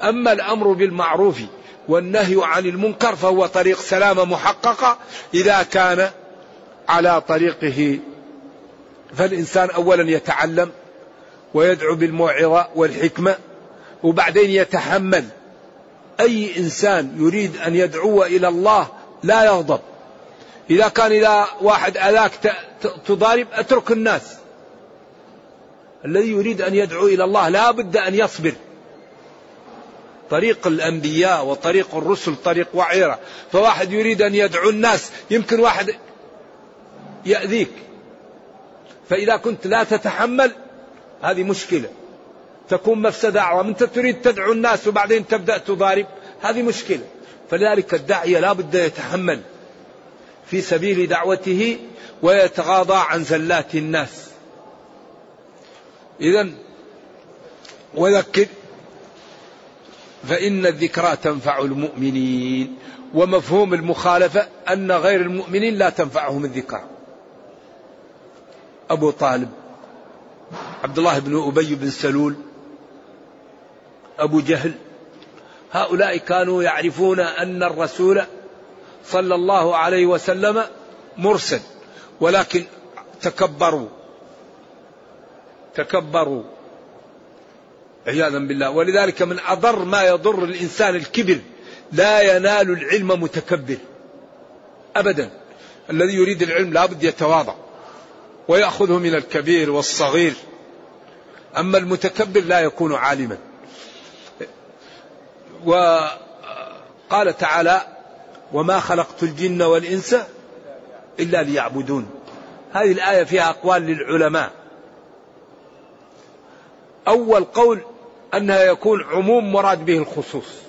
أما 0.02 0.32
الأمر 0.32 0.72
بالمعروف 0.72 1.38
والنهي 1.88 2.36
عن 2.42 2.66
المنكر 2.66 3.16
فهو 3.16 3.46
طريق 3.46 3.80
سلامة 3.80 4.24
محققة. 4.24 4.98
إذا 5.34 5.62
كان 5.62 6.10
على 6.88 7.20
طريقه 7.20 7.98
فالإنسان 9.16 9.70
أولا 9.70 10.10
يتعلم 10.10 10.70
ويدعو 11.54 11.94
بالموعظة 11.94 12.68
والحكمة 12.74 13.36
وبعدين 14.02 14.50
يتحمل. 14.50 15.24
أي 16.20 16.58
إنسان 16.58 17.16
يريد 17.18 17.56
أن 17.56 17.74
يدعو 17.74 18.24
إلى 18.24 18.48
الله 18.48 18.88
لا 19.22 19.44
يغضب. 19.44 19.80
إذا 20.70 20.88
كان 20.88 21.12
إذا 21.12 21.46
واحد 21.60 21.96
أذاك 21.96 22.56
تضارب 23.06 23.46
أترك 23.52 23.90
الناس. 23.90 24.22
الذي 26.04 26.30
يريد 26.30 26.62
أن 26.62 26.74
يدعو 26.74 27.06
إلى 27.06 27.24
الله 27.24 27.48
لا 27.48 27.70
بد 27.70 27.96
أن 27.96 28.14
يصبر. 28.14 28.52
طريق 30.30 30.66
الأنبياء 30.66 31.44
وطريق 31.44 31.94
الرسل 31.94 32.34
طريق 32.44 32.68
وعيرة. 32.74 33.18
فواحد 33.52 33.92
يريد 33.92 34.22
أن 34.22 34.34
يدعو 34.34 34.70
الناس 34.70 35.10
يمكن 35.30 35.60
واحد 35.60 35.94
يأذيك. 37.26 37.70
فإذا 39.08 39.36
كنت 39.36 39.66
لا 39.66 39.84
تتحمل 39.84 40.52
هذه 41.22 41.42
مشكلة. 41.42 41.88
تكون 42.68 43.02
مفسدة 43.02 43.40
أعظم. 43.40 43.68
أنت 43.68 43.84
تريد 43.84 44.22
تدعو 44.22 44.52
الناس 44.52 44.88
وبعدين 44.88 45.26
تبدأ 45.26 45.58
تضارب 45.58 46.06
هذه 46.42 46.62
مشكلة. 46.62 47.04
فلذلك 47.50 47.94
الداعية 47.94 48.40
لا 48.40 48.52
بد 48.52 48.74
يتحمل 48.74 49.40
في 50.46 50.60
سبيل 50.60 51.06
دعوته 51.06 51.78
ويتغاضى 52.22 52.96
عن 52.96 53.24
زلات 53.24 53.74
الناس. 53.74 54.28
إذا 56.20 56.48
وذكر 57.94 58.46
فإن 60.28 60.66
الذكرى 60.66 61.16
تنفع 61.16 61.58
المؤمنين. 61.58 62.78
ومفهوم 63.14 63.74
المخالفة 63.74 64.48
أن 64.68 64.92
غير 64.92 65.20
المؤمنين 65.20 65.74
لا 65.74 65.90
تنفعهم 65.90 66.44
الذكرى. 66.44 66.97
أبو 68.90 69.10
طالب 69.10 69.48
عبد 70.84 70.98
الله 70.98 71.18
بن 71.18 71.42
أبي 71.46 71.74
بن 71.74 71.90
سلول 71.90 72.34
أبو 74.18 74.40
جهل. 74.40 74.74
هؤلاء 75.72 76.16
كانوا 76.16 76.62
يعرفون 76.62 77.20
أن 77.20 77.62
الرسول 77.62 78.22
صلى 79.06 79.34
الله 79.34 79.76
عليه 79.76 80.06
وسلم 80.06 80.64
مرسل 81.16 81.60
ولكن 82.20 82.64
تكبروا 83.22 83.88
تكبروا 85.74 86.42
عياذا 88.06 88.38
بالله. 88.38 88.70
ولذلك 88.70 89.22
من 89.22 89.38
أضر 89.48 89.84
ما 89.84 90.02
يضر 90.04 90.44
الإنسان 90.44 90.96
الكبر 90.96 91.38
لا 91.92 92.36
ينال 92.36 92.70
العلم 92.70 93.08
متكبر 93.08 93.76
أبدا. 94.96 95.30
الذي 95.90 96.14
يريد 96.14 96.42
العلم 96.42 96.72
لابد 96.72 97.02
يتواضع. 97.02 97.54
ويأخذه 98.48 98.98
من 98.98 99.14
الكبير 99.14 99.70
والصغير. 99.70 100.34
أما 101.56 101.78
المتكبر 101.78 102.40
لا 102.40 102.60
يكون 102.60 102.94
عالما. 102.94 103.38
وقال 105.64 107.38
تعالى 107.38 107.86
وما 108.52 108.80
خلقت 108.80 109.22
الجن 109.22 109.62
والإنس 109.62 110.16
إلا 111.20 111.42
ليعبدون. 111.42 112.10
هذه 112.72 112.92
الآية 112.92 113.24
فيها 113.24 113.48
أقوال 113.50 113.82
للعلماء. 113.82 114.50
أول 117.08 117.44
قول 117.44 117.80
أنها 118.34 118.62
يكون 118.62 119.04
عموم 119.04 119.52
مراد 119.52 119.84
به 119.84 119.98
الخصوص. 119.98 120.67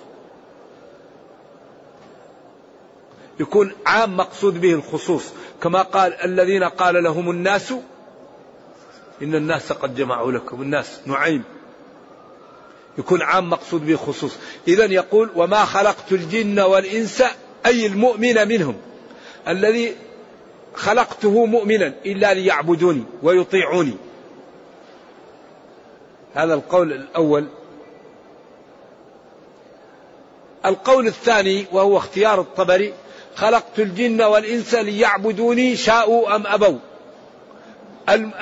يكون 3.39 3.73
عام 3.85 4.17
مقصود 4.17 4.61
به 4.61 4.73
الخصوص. 4.73 5.23
كما 5.63 5.81
قال 5.81 6.13
الذين 6.13 6.63
قال 6.63 7.03
لهم 7.03 7.29
الناس 7.29 7.73
إن 9.21 9.35
الناس 9.35 9.71
قد 9.71 9.95
جمعوا 9.95 10.31
لكم 10.31 10.61
الناس 10.61 10.99
نعيم. 11.05 11.43
يكون 12.97 13.21
عام 13.21 13.49
مقصود 13.49 13.85
به 13.85 13.95
خصوص. 13.95 14.35
إذا 14.67 14.85
يقول 14.85 15.29
وما 15.35 15.65
خلقت 15.65 16.11
الجن 16.11 16.59
والإنس 16.59 17.23
أي 17.65 17.85
المؤمن 17.85 18.47
منهم. 18.47 18.75
الذي 19.47 19.95
خلقته 20.75 21.45
مؤمنا 21.45 21.93
إلا 22.05 22.33
ليعبدوني 22.33 23.03
ويطيعوني. 23.23 23.93
هذا 26.33 26.53
القول 26.53 26.93
الأول. 26.93 27.47
القول 30.65 31.07
الثاني 31.07 31.65
وهو 31.71 31.97
اختيار 31.97 32.41
الطبري 32.41 32.93
خلقت 33.35 33.79
الجن 33.79 34.21
والإنس 34.21 34.75
ليعبدوني 34.75 35.75
شاءوا 35.75 36.35
أم 36.35 36.47
أبوا. 36.47 36.77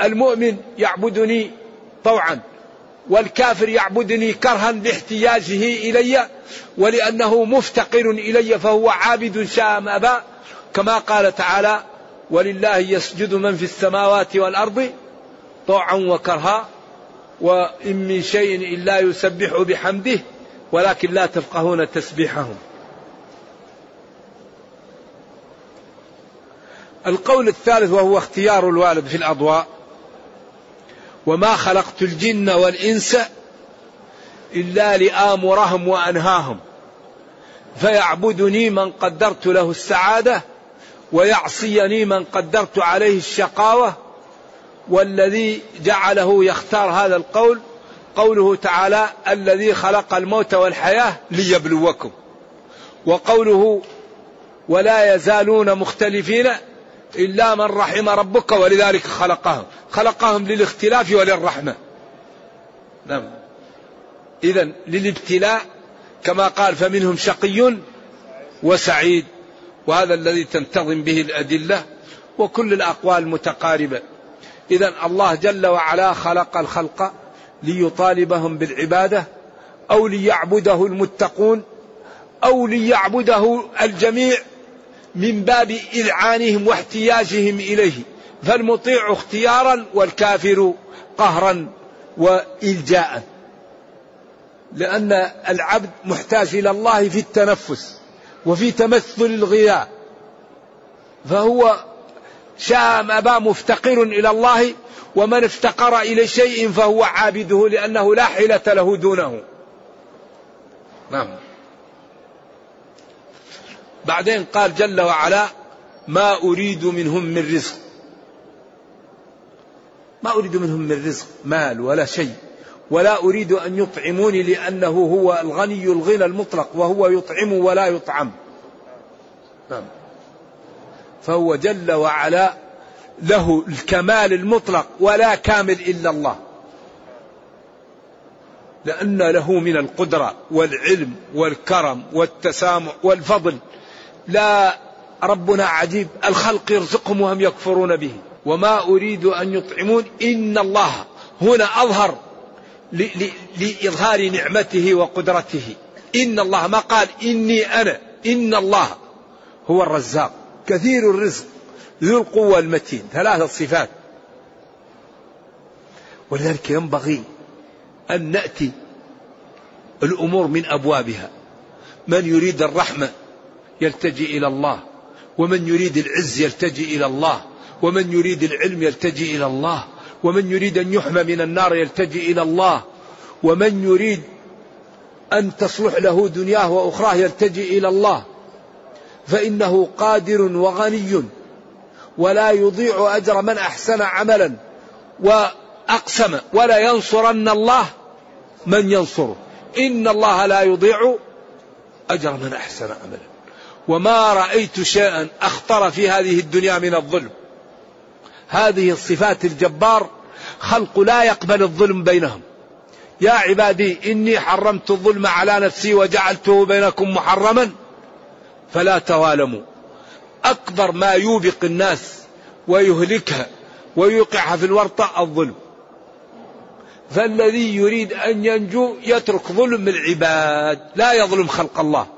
المؤمن 0.04 0.58
يعبدني 0.78 1.52
طوعا 2.04 2.40
والكافر 3.10 3.70
يعبدني 3.70 4.34
كرها 4.34 4.72
لاحتياجه 4.72 5.90
إلي 5.90 6.28
ولأنه 6.78 7.44
مفتقر 7.44 8.10
إلي 8.10 8.60
فهو 8.60 8.90
عابد 8.90 9.44
شاء 9.44 9.78
أم 9.78 9.90
أبى. 9.90 10.14
كما 10.74 10.98
قال 10.98 11.36
تعالى 11.36 11.84
ولله 12.32 12.78
يسجد 12.78 13.34
من 13.34 13.56
في 13.56 13.64
السماوات 13.64 14.36
والأرض 14.36 14.92
طوعا 15.68 15.96
وكرها 15.96 16.68
وإن 17.42 18.08
من 18.08 18.22
شيء 18.22 18.56
إلا 18.56 19.00
يسبح 19.00 19.62
بحمده 19.62 20.20
ولكن 20.72 21.12
لا 21.12 21.26
تفقهون 21.26 21.92
تسبيحهم. 21.92 22.56
القول 27.08 27.48
الثالث 27.48 27.92
وهو 27.92 28.18
اختيار 28.18 28.70
الوالد 28.70 29.08
في 29.08 29.18
الأضواء. 29.18 29.68
وما 31.26 31.56
خلقت 31.56 32.02
الجن 32.02 32.50
والإنس 32.50 33.18
إلا 34.56 34.98
لآمرهم 34.98 35.88
وأنهاهم. 35.88 36.60
فيعبدني 37.80 38.70
من 38.70 38.92
قدرت 38.92 39.48
له 39.48 39.72
السعادة 39.72 40.42
ويعصيني 41.12 42.06
من 42.06 42.24
قدرت 42.24 42.80
عليه 42.80 43.18
الشقاوة. 43.18 43.94
والذي 44.90 45.62
جعله 45.84 46.46
يختار 46.46 46.90
هذا 46.90 47.16
القول 47.16 47.60
قوله 48.16 48.56
تعالى 48.56 49.10
الذي 49.28 49.74
خلق 49.74 50.14
الموت 50.14 50.54
والحياة 50.54 51.16
ليبلوكم. 51.32 52.12
وقوله 53.06 53.82
ولا 54.70 55.16
يزالون 55.16 55.76
مختلفين. 55.76 56.50
إلا 57.16 57.56
من 57.56 57.66
رحم 57.66 58.10
ربك 58.10 58.52
ولذلك 58.52 59.04
خلقهم. 59.04 59.64
خلقهم 59.92 60.48
للاختلاف 60.48 61.12
وللرحمة. 61.12 61.76
نعم. 63.06 63.24
إذا 64.44 64.72
للابتلاء 64.88 65.62
كما 66.24 66.48
قال 66.48 66.76
فمنهم 66.76 67.18
شقي 67.18 67.78
وسعيد 68.64 69.26
وهذا 69.88 70.14
الذي 70.14 70.44
تنتظم 70.44 71.04
به 71.04 71.22
الأدلة 71.22 71.86
وكل 72.38 72.74
الأقوال 72.74 73.28
متقاربة. 73.28 74.02
إذا 74.72 74.94
الله 75.06 75.36
جل 75.36 75.68
وعلا 75.68 76.14
خلق 76.14 76.58
الخلق 76.58 77.14
ليطالبهم 77.64 78.58
بالعبادة 78.58 79.24
أو 79.92 80.08
ليعبده 80.08 80.86
المتقون 80.86 81.64
أو 82.44 82.68
ليعبده 82.68 83.64
الجميع. 83.82 84.38
من 85.16 85.42
باب 85.42 85.72
إذعانهم 85.94 86.68
واحتياجهم 86.68 87.60
إليه 87.60 88.02
فالمطيع 88.44 89.14
اختيارا 89.14 89.86
والكافر 89.94 90.74
قهرا 91.18 91.68
وإلجاء 92.18 93.24
لأن 94.74 95.32
العبد 95.50 95.90
محتاج 96.06 96.56
إلى 96.56 96.70
الله 96.70 97.10
في 97.10 97.20
التنفس 97.20 97.98
وفي 98.46 98.72
تمثل 98.72 99.26
الغذاء. 99.26 99.88
فهو 101.30 101.84
شام 102.58 103.12
أبا 103.12 103.40
مفتقر 103.40 104.04
إلى 104.04 104.30
الله 104.30 104.74
ومن 105.16 105.44
افتقر 105.44 106.00
إلى 106.00 106.28
شيء 106.28 106.72
فهو 106.72 107.04
عابده 107.04 107.68
لأنه 107.70 108.16
لا 108.16 108.26
حيلة 108.26 108.62
له 108.68 108.98
دونه. 108.98 109.42
نعم. 111.12 111.28
بعدين 114.08 114.44
قال 114.44 114.76
جل 114.76 115.02
وعلا 115.02 115.48
ما 116.08 116.44
أريد 116.44 116.86
منهم 116.86 117.24
من 117.24 117.56
رزق. 117.56 117.76
ما 120.24 120.32
أريد 120.32 120.56
منهم 120.56 120.80
من 120.80 121.06
رزق 121.06 121.26
مال 121.46 121.82
ولا 121.82 122.06
شيء. 122.06 122.34
ولا 122.92 123.24
أريد 123.24 123.52
أن 123.52 123.78
يطعموني 123.78 124.44
لأنه 124.44 124.88
هو 124.88 125.40
الغني 125.42 125.84
الغنى 125.84 126.26
المطلق 126.26 126.70
وهو 126.76 127.08
يطعم 127.08 127.54
ولا 127.54 127.88
يطعم. 127.88 128.32
نعم. 129.72 129.84
فهو 131.24 131.56
جل 131.56 131.92
وعلا 131.92 132.54
له 133.22 133.64
الكمال 133.68 134.34
المطلق 134.34 134.88
ولا 135.00 135.36
كامل 135.36 135.80
إلا 135.80 136.10
الله. 136.10 136.36
لأن 138.86 139.22
له 139.22 139.52
من 139.52 139.78
القدرة 139.78 140.36
والعلم 140.52 141.16
والكرم 141.36 142.04
والتسامح 142.14 142.96
والفضل. 143.04 143.58
لا 144.28 144.78
ربنا 145.24 145.66
عجيب. 145.66 146.08
الخلق 146.26 146.72
يرزقهم 146.72 147.22
وهم 147.22 147.42
يكفرون 147.42 147.96
به. 147.96 148.12
وما 148.46 148.82
أريد 148.82 149.26
أن 149.26 149.54
يطعمون. 149.54 150.06
إن 150.22 150.58
الله 150.58 151.06
هنا 151.42 151.84
أظهر 151.84 152.18
لإظهار 153.58 154.30
نعمته 154.30 154.94
وقدرته. 154.94 155.76
إن 156.16 156.40
الله 156.40 156.68
ما 156.68 156.80
قال 156.80 157.08
إني 157.24 157.82
أنا. 157.82 158.00
إن 158.26 158.56
الله 158.56 158.88
هو 159.68 159.84
الرزاق. 159.84 160.32
كثير 160.68 161.10
الرزق 161.10 161.46
ذو 162.04 162.18
القوة 162.18 162.60
المتين. 162.60 163.04
ثلاثة 163.14 163.48
صفات. 163.48 163.90
ولذلك 166.30 166.70
ينبغي 166.70 167.24
أن 168.12 168.32
نأتي 168.32 168.72
الأمور 170.04 170.48
من 170.48 170.66
أبوابها. 170.66 171.30
من 172.08 172.26
يريد 172.26 172.62
الرحمة 172.62 173.12
يلتجي 173.82 174.38
إلى 174.38 174.48
الله. 174.48 174.80
ومن 175.38 175.68
يريد 175.68 175.98
العز 175.98 176.42
يلتجي 176.42 176.96
إلى 176.96 177.06
الله. 177.06 177.42
ومن 177.82 178.14
يريد 178.14 178.44
العلم 178.44 178.84
يلتجي 178.84 179.36
إلى 179.36 179.46
الله. 179.46 179.84
ومن 180.24 180.52
يريد 180.52 180.78
أن 180.78 180.94
يحمى 180.94 181.24
من 181.24 181.42
النار 181.42 181.76
يلتجي 181.76 182.32
إلى 182.32 182.42
الله. 182.42 182.84
ومن 183.44 183.84
يريد 183.84 184.22
أن 185.34 185.56
تصلح 185.58 185.96
له 185.96 186.28
دنياه 186.28 186.72
وأخراه 186.72 187.14
يلتجي 187.14 187.78
إلى 187.78 187.88
الله. 187.88 188.24
فإنه 189.28 189.90
قادر 189.98 190.42
وغني 190.42 191.24
ولا 192.18 192.52
يضيع 192.52 193.18
أجر 193.18 193.42
من 193.42 193.58
أحسن 193.58 194.02
عملا 194.02 194.52
وأقسم 195.20 196.38
ولا 196.54 196.78
ينصرن 196.80 197.50
الله 197.50 197.86
من 198.66 198.92
ينصره. 198.92 199.36
إن 199.78 200.08
الله 200.08 200.46
لا 200.46 200.62
يضيع 200.62 201.16
أجر 202.10 202.34
من 202.34 202.54
أحسن 202.54 202.86
عملا. 202.86 203.37
وما 203.88 204.34
رأيت 204.34 204.82
شيئا 204.82 205.28
أخطر 205.42 205.92
في 205.92 206.10
هذه 206.10 206.40
الدنيا 206.40 206.80
من 206.80 206.96
الظلم. 206.96 207.30
هذه 208.48 208.92
الصفات 208.92 209.46
الجبار 209.46 210.10
خلق 210.60 211.00
لا 211.00 211.24
يقبل 211.24 211.64
الظلم 211.64 212.04
بينهم. 212.04 212.42
يا 213.22 213.32
عبادي 213.32 214.12
إني 214.12 214.40
حرمت 214.40 214.92
الظلم 214.92 215.28
على 215.28 215.60
نفسي 215.60 215.94
وجعلته 215.94 216.66
بينكم 216.66 217.14
محرما. 217.14 217.72
فلا 218.74 219.00
توالموا. 219.00 219.62
أكبر 220.46 220.92
ما 220.92 221.12
يوبق 221.12 221.64
الناس 221.64 222.14
ويهلكها 222.68 223.48
ويوقعها 223.96 224.58
في 224.58 224.66
الورطة 224.66 225.12
الظلم. 225.20 225.54
فالذي 227.12 227.76
يريد 227.76 228.14
أن 228.14 228.46
ينجو 228.46 228.96
يترك 229.04 229.52
ظلم 229.52 229.88
العباد 229.88 230.80
لا 230.96 231.14
يظلم 231.14 231.48
خلق 231.48 231.80
الله. 231.80 232.17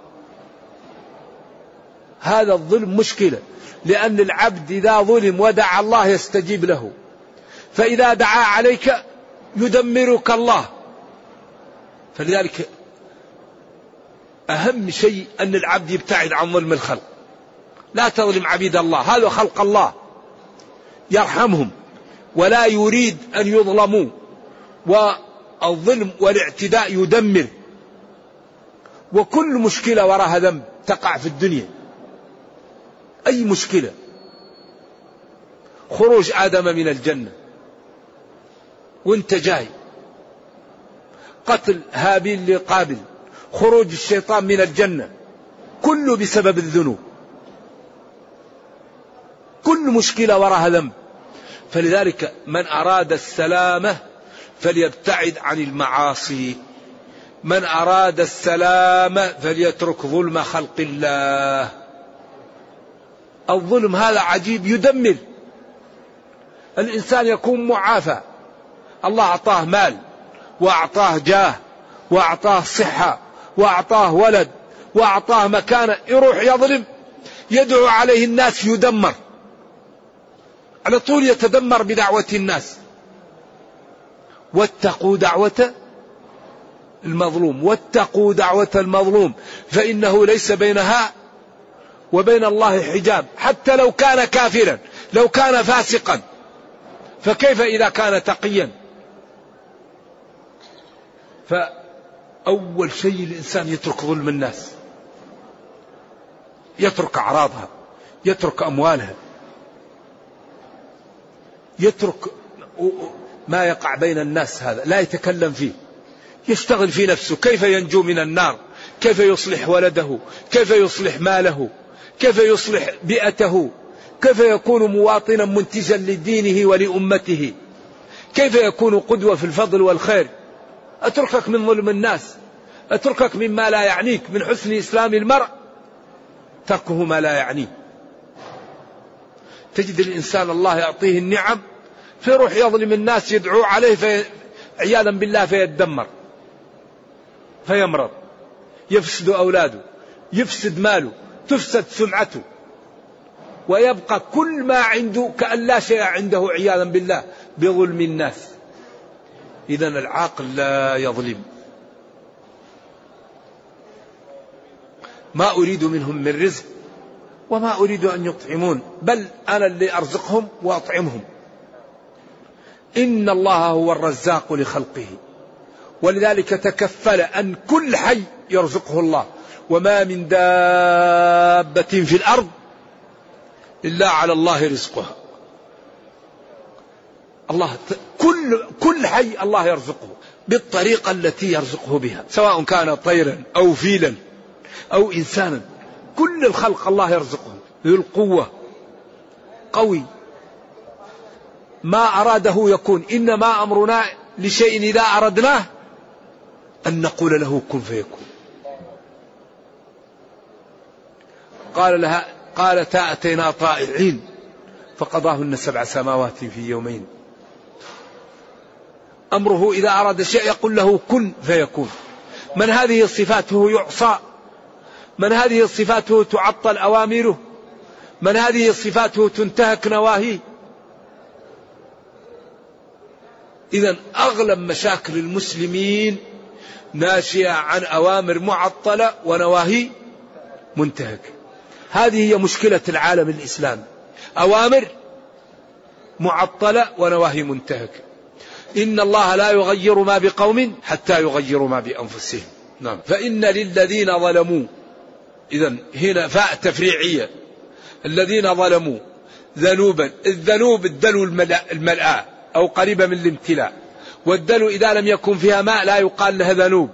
هذا 2.20 2.54
الظلم 2.54 2.98
مشكلة 2.98 3.40
لأن 3.86 4.20
العبد 4.20 4.72
إذا 4.72 5.02
ظلم 5.02 5.40
ودعا 5.40 5.80
الله 5.80 6.08
يستجيب 6.08 6.66
له. 6.66 6.92
فإذا 7.74 8.14
دعا 8.14 8.44
عليك 8.44 8.94
يدمرك 9.56 10.32
الله. 10.32 10.66
فلذلك 12.16 12.70
أهم 14.50 14.90
شيء 14.90 15.26
أن 15.40 15.56
العبد 15.56 15.90
يبتعد 15.90 16.34
عن 16.34 16.54
ظلم 16.54 16.74
الخلق. 16.74 17.02
لا 17.94 18.10
تظلم 18.10 18.48
عبيد 18.48 18.76
الله 18.76 19.00
هذا 19.00 19.30
خلق 19.30 19.62
الله. 19.62 19.94
يرحمهم. 21.12 21.70
ولا 22.36 22.66
يريد 22.66 23.18
أن 23.36 23.48
يظلموا. 23.48 24.06
والظلم 24.86 26.12
والاعتداء 26.20 26.94
يدمر. 26.94 27.48
وكل 29.14 29.48
مشكلة 29.48 30.06
وراها 30.06 30.40
ذنب 30.40 30.64
تقع 30.88 31.18
في 31.18 31.26
الدنيا. 31.26 31.79
أي 33.28 33.44
مشكلة؟ 33.44 33.92
خروج 35.92 36.32
آدم 36.36 36.66
من 36.66 36.88
الجنة. 36.88 37.32
وانت 39.06 39.36
جاي. 39.36 39.68
قتل 41.46 41.82
هابيل 41.94 42.56
لقابل. 42.56 42.98
خروج 43.54 43.92
الشيطان 43.92 44.44
من 44.44 44.62
الجنة. 44.62 45.10
كله 45.82 46.16
بسبب 46.16 46.58
الذنوب. 46.58 47.00
كله 49.64 49.92
مشكلة 49.92 50.38
وراها 50.38 50.70
ذنب. 50.70 50.92
فلذلك 51.72 52.34
من 52.48 52.68
أراد 52.68 53.14
السلامة 53.14 53.98
فليبتعد 54.60 55.38
عن 55.38 55.60
المعاصي. 55.60 56.56
من 57.44 57.64
أراد 57.64 58.20
السلامة 58.20 59.28
فليترك 59.28 60.02
ظلم 60.06 60.44
خلق 60.44 60.76
الله. 60.80 61.89
الظلم 63.50 63.96
هذا 63.96 64.20
عجيب 64.20 64.68
يدمر. 64.68 65.16
الإنسان 66.78 67.28
يكون 67.28 67.68
معافى. 67.68 68.20
الله 69.06 69.24
أعطاه 69.24 69.66
مال 69.66 69.98
وأعطاه 70.62 71.18
جاه 71.18 71.56
وأعطاه 72.12 72.62
صحة 72.62 73.20
وأعطاه 73.58 74.14
ولد 74.14 74.50
وأعطاه 74.96 75.48
مكانة 75.48 75.98
يروح 76.08 76.44
يظلم. 76.44 76.84
يدعو 77.52 77.88
عليه 77.88 78.26
الناس 78.26 78.66
يدمر. 78.66 79.14
على 80.86 81.00
طول 81.00 81.24
يتدمر 81.24 81.84
بدعوة 81.84 82.26
الناس. 82.34 82.78
واتقوا 84.54 85.18
دعوة 85.18 85.74
المظلوم. 87.06 87.64
واتقوا 87.64 88.34
دعوة 88.34 88.72
المظلوم. 88.76 89.34
فإنه 89.72 90.26
ليس 90.26 90.52
بينها 90.52 91.12
وبين 92.14 92.46
الله 92.46 92.82
حجاب 92.82 93.26
حتى 93.38 93.76
لو 93.76 93.92
كان 93.92 94.26
كافرا 94.26 94.78
لو 95.14 95.30
كان 95.30 95.64
فاسقا. 95.64 96.22
فكيف 97.22 97.62
إذا 97.62 97.90
كان 97.90 98.24
تقيا؟ 98.24 98.70
فأول 101.50 102.92
شيء 102.92 103.24
الإنسان 103.24 103.68
يترك 103.68 104.02
ظلم 104.02 104.30
الناس. 104.30 104.72
يترك 106.80 107.18
أعراضها 107.18 107.70
يترك 108.26 108.64
أموالها. 108.64 109.14
يترك 111.80 112.26
ما 113.48 113.66
يقع 113.66 113.96
بين 113.96 114.20
الناس 114.20 114.64
هذا 114.64 114.84
لا 114.86 115.00
يتكلم 115.00 115.52
فيه. 115.52 115.72
يشتغل 116.48 116.92
في 116.92 117.06
نفسه 117.06 117.36
كيف 117.36 117.64
ينجو 117.64 118.04
من 118.04 118.20
النار؟ 118.20 118.60
كيف 119.02 119.20
يصلح 119.20 119.70
ولده؟ 119.70 120.20
كيف 120.52 120.72
يصلح 120.72 121.20
ماله؟ 121.20 121.70
كيف 122.20 122.38
يصلح 122.38 122.90
بيئته؟ 123.04 123.70
كيف 124.22 124.40
يكون 124.40 124.92
مواطنا 124.92 125.46
منتجا 125.46 125.98
لدينه 125.98 126.70
ولأمته؟ 126.70 127.54
كيف 128.36 128.56
يكون 128.56 129.00
قدوة 129.00 129.36
في 129.36 129.44
الفضل 129.44 129.82
والخير؟ 129.82 130.28
أتركك 131.02 131.50
من 131.50 131.68
ظلم 131.68 131.90
الناس؟ 131.90 132.36
أتركك 132.92 133.36
مما 133.36 133.70
لا 133.70 133.82
يعنيك 133.82 134.22
من 134.30 134.44
حسن 134.44 134.74
إسلام 134.74 135.14
المرء؟ 135.14 135.48
تركه 136.68 137.04
ما 137.04 137.22
لا 137.22 137.34
يعنيه. 137.34 137.72
تجد 139.76 140.00
الإنسان 140.00 140.50
الله 140.50 140.78
يعطيه 140.78 141.20
النعم 141.20 141.62
فيروح 142.22 142.56
يظلم 142.56 142.94
الناس 142.94 143.32
يدعو 143.32 143.64
عليه 143.64 143.96
في 143.96 144.24
عياذا 144.80 145.12
بالله 145.12 145.46
فيتدمر 145.46 146.08
فيمرض 147.68 148.10
يفسد 148.92 149.30
أولاده 149.30 149.80
يفسد 150.34 150.80
ماله 150.80 151.12
تفسد 151.50 151.86
سمعته. 151.90 152.42
ويبقى 153.68 154.22
كل 154.34 154.64
ما 154.64 154.78
عنده 154.78 155.32
كأن 155.40 155.68
لا 155.68 155.80
شيء 155.80 156.02
عنده 156.02 156.48
عياذا 156.52 156.84
بالله 156.84 157.24
بظلم 157.58 158.02
الناس. 158.02 158.48
إذا 159.70 159.88
العاقل 159.88 160.56
لا 160.56 160.96
يظلم. 160.96 161.44
ما 165.36 165.52
أريد 165.52 165.84
منهم 165.84 166.16
من 166.16 166.42
رزق 166.44 166.64
وما 167.50 167.78
أريد 167.78 168.06
أن 168.06 168.26
يطعمون 168.26 168.82
بل 169.02 169.26
أنا 169.50 169.66
اللي 169.66 169.98
أرزقهم 169.98 170.48
وأطعمهم. 170.64 171.22
إن 172.98 173.30
الله 173.30 173.66
هو 173.66 173.92
الرزاق 173.92 174.54
لخلقه. 174.54 175.08
ولذلك 176.02 176.50
تكفل 176.50 177.22
أن 177.22 177.56
كل 177.70 177.96
حي 177.96 178.22
يرزقه 178.50 179.00
الله. 179.00 179.26
وما 179.70 180.04
من 180.04 180.28
دابة 180.28 181.82
في 181.82 182.16
الأرض 182.16 182.50
إلا 183.86 184.10
على 184.10 184.34
الله 184.34 184.68
رزقها. 184.68 185.16
الله 187.52 187.78
كل 188.18 188.64
كل 188.80 189.08
حي 189.08 189.38
الله 189.42 189.68
يرزقه 189.68 190.08
بالطريقة 190.48 191.12
التي 191.12 191.52
يرزقه 191.52 192.00
بها 192.00 192.26
سواء 192.30 192.64
كان 192.64 192.96
طيرا 192.96 193.44
أو 193.56 193.74
فيلا 193.74 194.14
أو 194.94 195.12
إنسانا. 195.12 195.62
كل 196.18 196.46
الخلق 196.46 196.88
الله 196.88 197.12
يرزقه. 197.12 197.54
ذو 197.86 197.96
القوة. 197.96 198.52
قوي. 199.74 200.04
ما 201.84 202.22
أراده 202.22 202.56
يكون. 202.58 203.04
إنما 203.12 203.64
أمرنا 203.64 204.04
لشيء 204.38 204.82
إذا 204.82 205.02
أردناه 205.02 205.66
أن 206.88 207.02
نقول 207.02 207.42
له 207.42 207.62
كن 207.70 207.80
فيكون. 207.80 208.26
قال 211.80 212.02
لها 212.02 212.28
قالتا 212.56 213.12
أتينا 213.12 213.52
طائعين. 213.52 214.22
فقضاهن 214.98 215.56
سبع 215.56 215.84
سماوات 215.84 216.38
في 216.38 216.62
يومين. 216.62 217.06
أمره 219.34 219.72
إذا 219.72 219.90
أراد 219.90 220.22
شيء 220.22 220.44
يقول 220.44 220.76
له 220.76 221.00
كن 221.10 221.32
فيكون. 221.44 221.90
من 222.56 222.70
هذه 222.70 223.06
صفاته 223.06 223.72
يعصى؟ 223.72 224.20
من 225.20 225.34
هذه 225.34 225.66
صفاته 225.66 226.24
تعطل 226.24 226.78
أوامره؟ 226.78 227.40
من 228.22 228.38
هذه 228.38 228.72
صفاته 228.72 229.28
تنتهك 229.30 229.88
نواهيه؟ 229.88 230.40
إذا 233.74 233.96
أغلب 234.16 234.60
مشاكل 234.60 235.18
المسلمين 235.18 236.18
ناشئة 236.94 237.52
عن 237.52 237.84
أوامر 237.84 238.40
معطلة 238.40 239.14
ونواهي 239.26 239.90
منتهكة 240.78 241.39
هذه 241.92 242.30
هي 242.30 242.38
مشكلة 242.38 242.82
العالم 242.90 243.30
الإسلامي 243.30 243.84
أوامر 244.38 244.88
معطلة 246.20 246.90
ونواهي 246.98 247.44
منتهكة 247.44 248.00
إن 248.78 249.00
الله 249.00 249.36
لا 249.36 249.52
يغير 249.52 250.00
ما 250.00 250.18
بقوم 250.18 250.76
حتى 250.84 251.22
يغيروا 251.22 251.68
ما 251.68 251.80
بأنفسهم. 251.80 252.44
نعم. 252.82 253.00
فإن 253.06 253.46
للذين 253.46 254.20
ظلموا 254.20 254.64
إذا 255.52 255.76
هنا 255.96 256.28
فاء 256.28 256.56
تفريعية. 256.62 257.30
الذين 258.06 258.56
ظلموا 258.56 259.00
ذنوبا 259.58 260.12
الذنوب 260.26 260.86
الدلو 260.86 261.24
الملأى 261.72 262.26
أو 262.56 262.68
قريبة 262.68 263.06
من 263.06 263.18
الامتلاء. 263.18 263.74
والدلو 264.26 264.70
إذا 264.70 264.94
لم 264.94 265.08
يكن 265.08 265.38
فيها 265.38 265.62
ماء 265.62 265.86
لا 265.86 265.98
يقال 265.98 266.38
لها 266.38 266.54
ذنوب. 266.54 266.90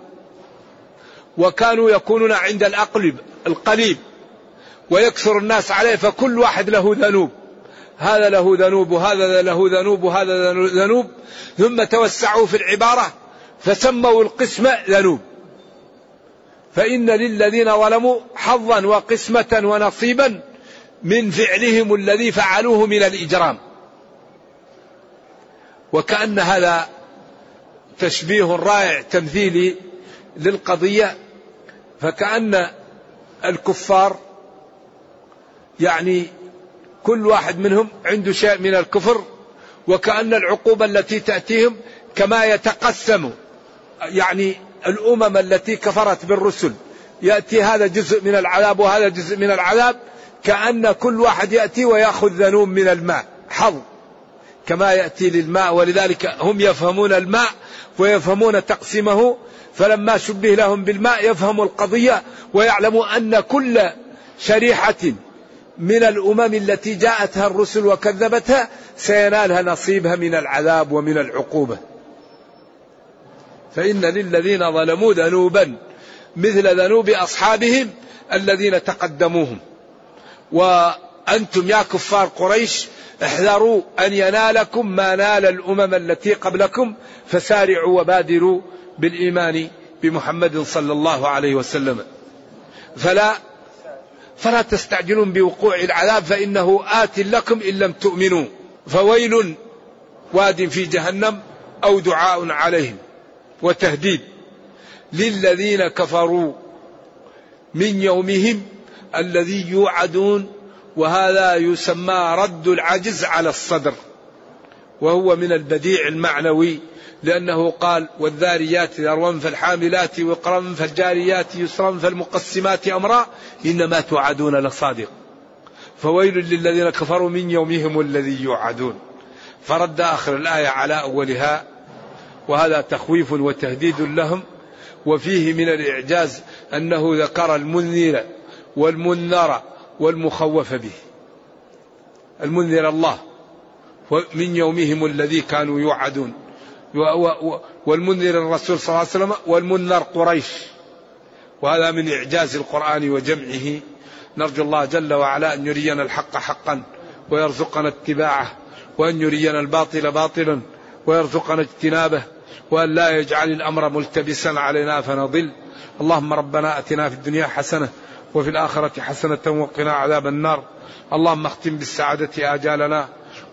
وكانوا 1.37 1.89
يكونون 1.89 2.31
عند 2.31 2.63
الأقلب 2.63 3.17
القليب. 3.47 3.97
ويكثر 4.89 5.37
الناس 5.37 5.71
عليه 5.71 5.95
فكل 5.95 6.39
واحد 6.39 6.69
له 6.69 6.95
ذنوب. 6.99 7.29
هذا 7.97 8.29
له 8.29 8.55
ذنوب 8.59 8.91
وهذا 8.91 9.41
له 9.41 9.69
ذنوب 9.79 10.03
وهذا 10.03 10.53
ذنوب. 10.53 11.11
ثم 11.57 11.83
توسعوا 11.83 12.45
في 12.45 12.57
العبارة 12.57 13.13
فسموا 13.59 14.23
القسمة 14.23 14.77
ذنوب. 14.89 15.19
فإن 16.75 17.09
للذين 17.09 17.77
ظلموا 17.77 18.19
حظا 18.35 18.85
وقسمة 18.85 19.61
ونصيبا 19.63 20.41
من 21.03 21.31
فعلهم 21.31 21.93
الذي 21.93 22.31
فعلوه 22.31 22.85
من 22.85 23.03
الإجرام. 23.03 23.57
وكأن 25.93 26.39
هذا 26.39 26.89
تشبيه 27.99 28.55
رائع 28.55 29.01
تمثيلي 29.01 29.75
للقضية 30.37 31.17
فكأن 32.01 32.67
الكفار 33.45 34.17
يعني 35.79 36.27
كل 37.03 37.27
واحد 37.27 37.59
منهم 37.59 37.87
عنده 38.05 38.31
شيء 38.31 38.57
من 38.57 38.75
الكفر 38.75 39.23
وكأن 39.87 40.33
العقوبة 40.33 40.85
التي 40.85 41.19
تأتيهم 41.19 41.75
كما 42.15 42.45
يتقسم 42.45 43.31
يعني 44.01 44.55
الأمم 44.87 45.37
التي 45.37 45.75
كفرت 45.75 46.25
بالرسل. 46.25 46.73
يأتي 47.21 47.63
هذا 47.63 47.87
جزء 47.87 48.23
من 48.23 48.35
العذاب 48.35 48.79
وهذا 48.79 49.07
جزء 49.09 49.37
من 49.37 49.51
العذاب 49.51 49.99
كأن 50.43 50.91
كل 50.91 51.21
واحد 51.21 51.53
يأتي 51.53 51.85
ويأخذ 51.85 52.27
ذنوب 52.27 52.67
من 52.67 52.87
الماء 52.87 53.25
حظ. 53.49 53.75
كما 54.67 54.93
يأتي 54.93 55.29
للماء 55.29 55.73
ولذلك 55.73 56.35
هم 56.39 56.61
يفهمون 56.61 57.13
الماء 57.13 57.49
ويفهمون 57.99 58.65
تقسيمه. 58.65 59.37
فلما 59.75 60.17
شبه 60.17 60.55
لهم 60.55 60.83
بالماء 60.83 61.31
يفهموا 61.31 61.65
القضية 61.65 62.23
ويعلموا 62.53 63.17
أن 63.17 63.39
كل 63.39 63.89
شريحة 64.39 64.95
من 65.77 66.03
الأمم 66.03 66.53
التي 66.53 66.95
جاءتها 66.95 67.47
الرسل 67.47 67.85
وكذبتها 67.85 68.69
سينالها 68.97 69.61
نصيبها 69.61 70.15
من 70.15 70.35
العذاب 70.35 70.91
ومن 70.91 71.17
العقوبة. 71.17 71.77
فإن 73.75 74.01
للذين 74.01 74.71
ظلموا 74.71 75.13
ذنوبا 75.13 75.75
مثل 76.35 76.79
ذنوب 76.79 77.09
أصحابهم 77.09 77.89
الذين 78.33 78.83
تقدموهم. 78.83 79.59
أنتم 81.29 81.69
يا 81.69 81.81
كفار 81.81 82.27
قريش 82.27 82.87
احذروا 83.23 83.81
أن 83.99 84.13
ينالكم 84.13 84.87
ما 84.87 85.15
نال 85.15 85.45
الأمم 85.45 85.93
التي 85.93 86.33
قبلكم 86.33 86.93
فسارعوا 87.27 88.01
وبادروا 88.01 88.61
بالإيمان 88.99 89.67
بمحمد 90.03 90.57
صلى 90.57 90.91
الله 90.91 91.27
عليه 91.27 91.55
وسلم. 91.55 91.99
فلا 92.97 93.33
فلا 94.37 94.61
تستعجلون 94.61 95.33
بوقوع 95.33 95.75
العذاب 95.75 96.23
فإنه 96.23 96.83
آت 96.87 97.19
لكم 97.19 97.61
إن 97.61 97.79
لم 97.79 97.91
تؤمنوا. 97.91 98.45
فويل 98.87 99.55
واد 100.33 100.69
في 100.69 100.85
جهنم 100.85 101.39
أو 101.83 101.99
دعاء 101.99 102.51
عليهم. 102.51 102.97
وتهديد. 103.61 104.21
للذين 105.13 105.87
كفروا 105.87 106.53
من 107.73 108.01
يومهم 108.01 108.61
الذي 109.15 109.69
يوعدون 109.69 110.51
وهذا 110.97 111.55
يسمى 111.55 112.35
رد 112.37 112.67
العجز 112.67 113.23
على 113.23 113.49
الصدر. 113.49 113.93
وهو 115.01 115.35
من 115.35 115.51
البديع 115.51 116.07
المعنوي. 116.07 116.79
لأنه 117.23 117.71
قال 117.71 118.07
والذاريات 118.19 118.99
ذروا 118.99 119.39
فالحاملات 119.39 120.19
وقرا 120.19 120.73
فالجاريات 120.77 121.55
يسرا 121.55 121.97
فالمقسمات 121.97 122.87
أمرا 122.87 123.27
إنما 123.65 123.99
توعدون 124.01 124.55
لصادق. 124.55 125.09
فويل 125.97 126.37
للذين 126.37 126.89
كفروا 126.89 127.29
من 127.29 127.51
يومهم 127.51 127.99
الذي 127.99 128.43
يوعدون. 128.43 128.99
فرد 129.63 130.01
آخر 130.01 130.35
الآية 130.35 130.67
على 130.67 131.01
أولها 131.01 131.63
وهذا 132.47 132.81
تخويف 132.81 133.31
وتهديد 133.31 134.01
لهم 134.01 134.43
وفيه 135.05 135.53
من 135.53 135.69
الإعجاز 135.69 136.41
أنه 136.73 137.23
ذكر 137.23 137.55
المنذر 137.55 138.23
والمنذر 138.77 139.61
والمخوف 139.99 140.73
به. 140.73 140.91
المنذر 142.43 142.89
الله 142.89 143.17
من 144.33 144.55
يومهم 144.55 145.05
الذي 145.05 145.41
كانوا 145.41 145.79
يوعدون. 145.79 146.44
والمنذر 147.85 148.37
الرسول 148.37 148.79
صلى 148.79 148.89
الله 148.89 148.99
عليه 148.99 149.09
وسلم 149.09 149.33
والمنذر 149.47 150.03
قريش. 150.03 150.47
وهذا 151.61 151.91
من 151.91 152.11
إعجاز 152.11 152.55
القرآن 152.55 153.09
وجمعه. 153.09 153.79
نرجو 154.37 154.63
الله 154.63 154.85
جل 154.85 155.13
وعلا 155.13 155.53
أن 155.53 155.65
يرينا 155.67 156.03
الحق 156.03 156.37
حقا 156.37 156.83
ويرزقنا 157.31 157.87
اتباعه 157.87 158.51
وأن 158.97 159.21
يرينا 159.21 159.59
الباطل 159.59 160.11
باطلا 160.11 160.61
ويرزقنا 161.07 161.61
اجتنابه 161.61 162.23
وأن 162.71 162.95
لا 162.95 163.09
يجعل 163.09 163.51
الأمر 163.51 163.89
ملتبسا 163.89 164.49
علينا 164.49 165.01
فنضل. 165.01 165.51
اللهم 166.01 166.33
ربنا 166.33 166.79
أتنا 166.79 167.09
في 167.09 167.15
الدنيا 167.15 167.47
حسنة 167.47 167.89
وفي 168.33 168.49
الآخرة 168.49 169.01
حسنة 169.01 169.39
وقنا 169.47 169.93
عذاب 169.93 170.27
النار. 170.27 170.63
اللهم 171.13 171.45
اختم 171.45 171.77
بالسعادة 171.77 172.53
آجالنا 172.53 173.07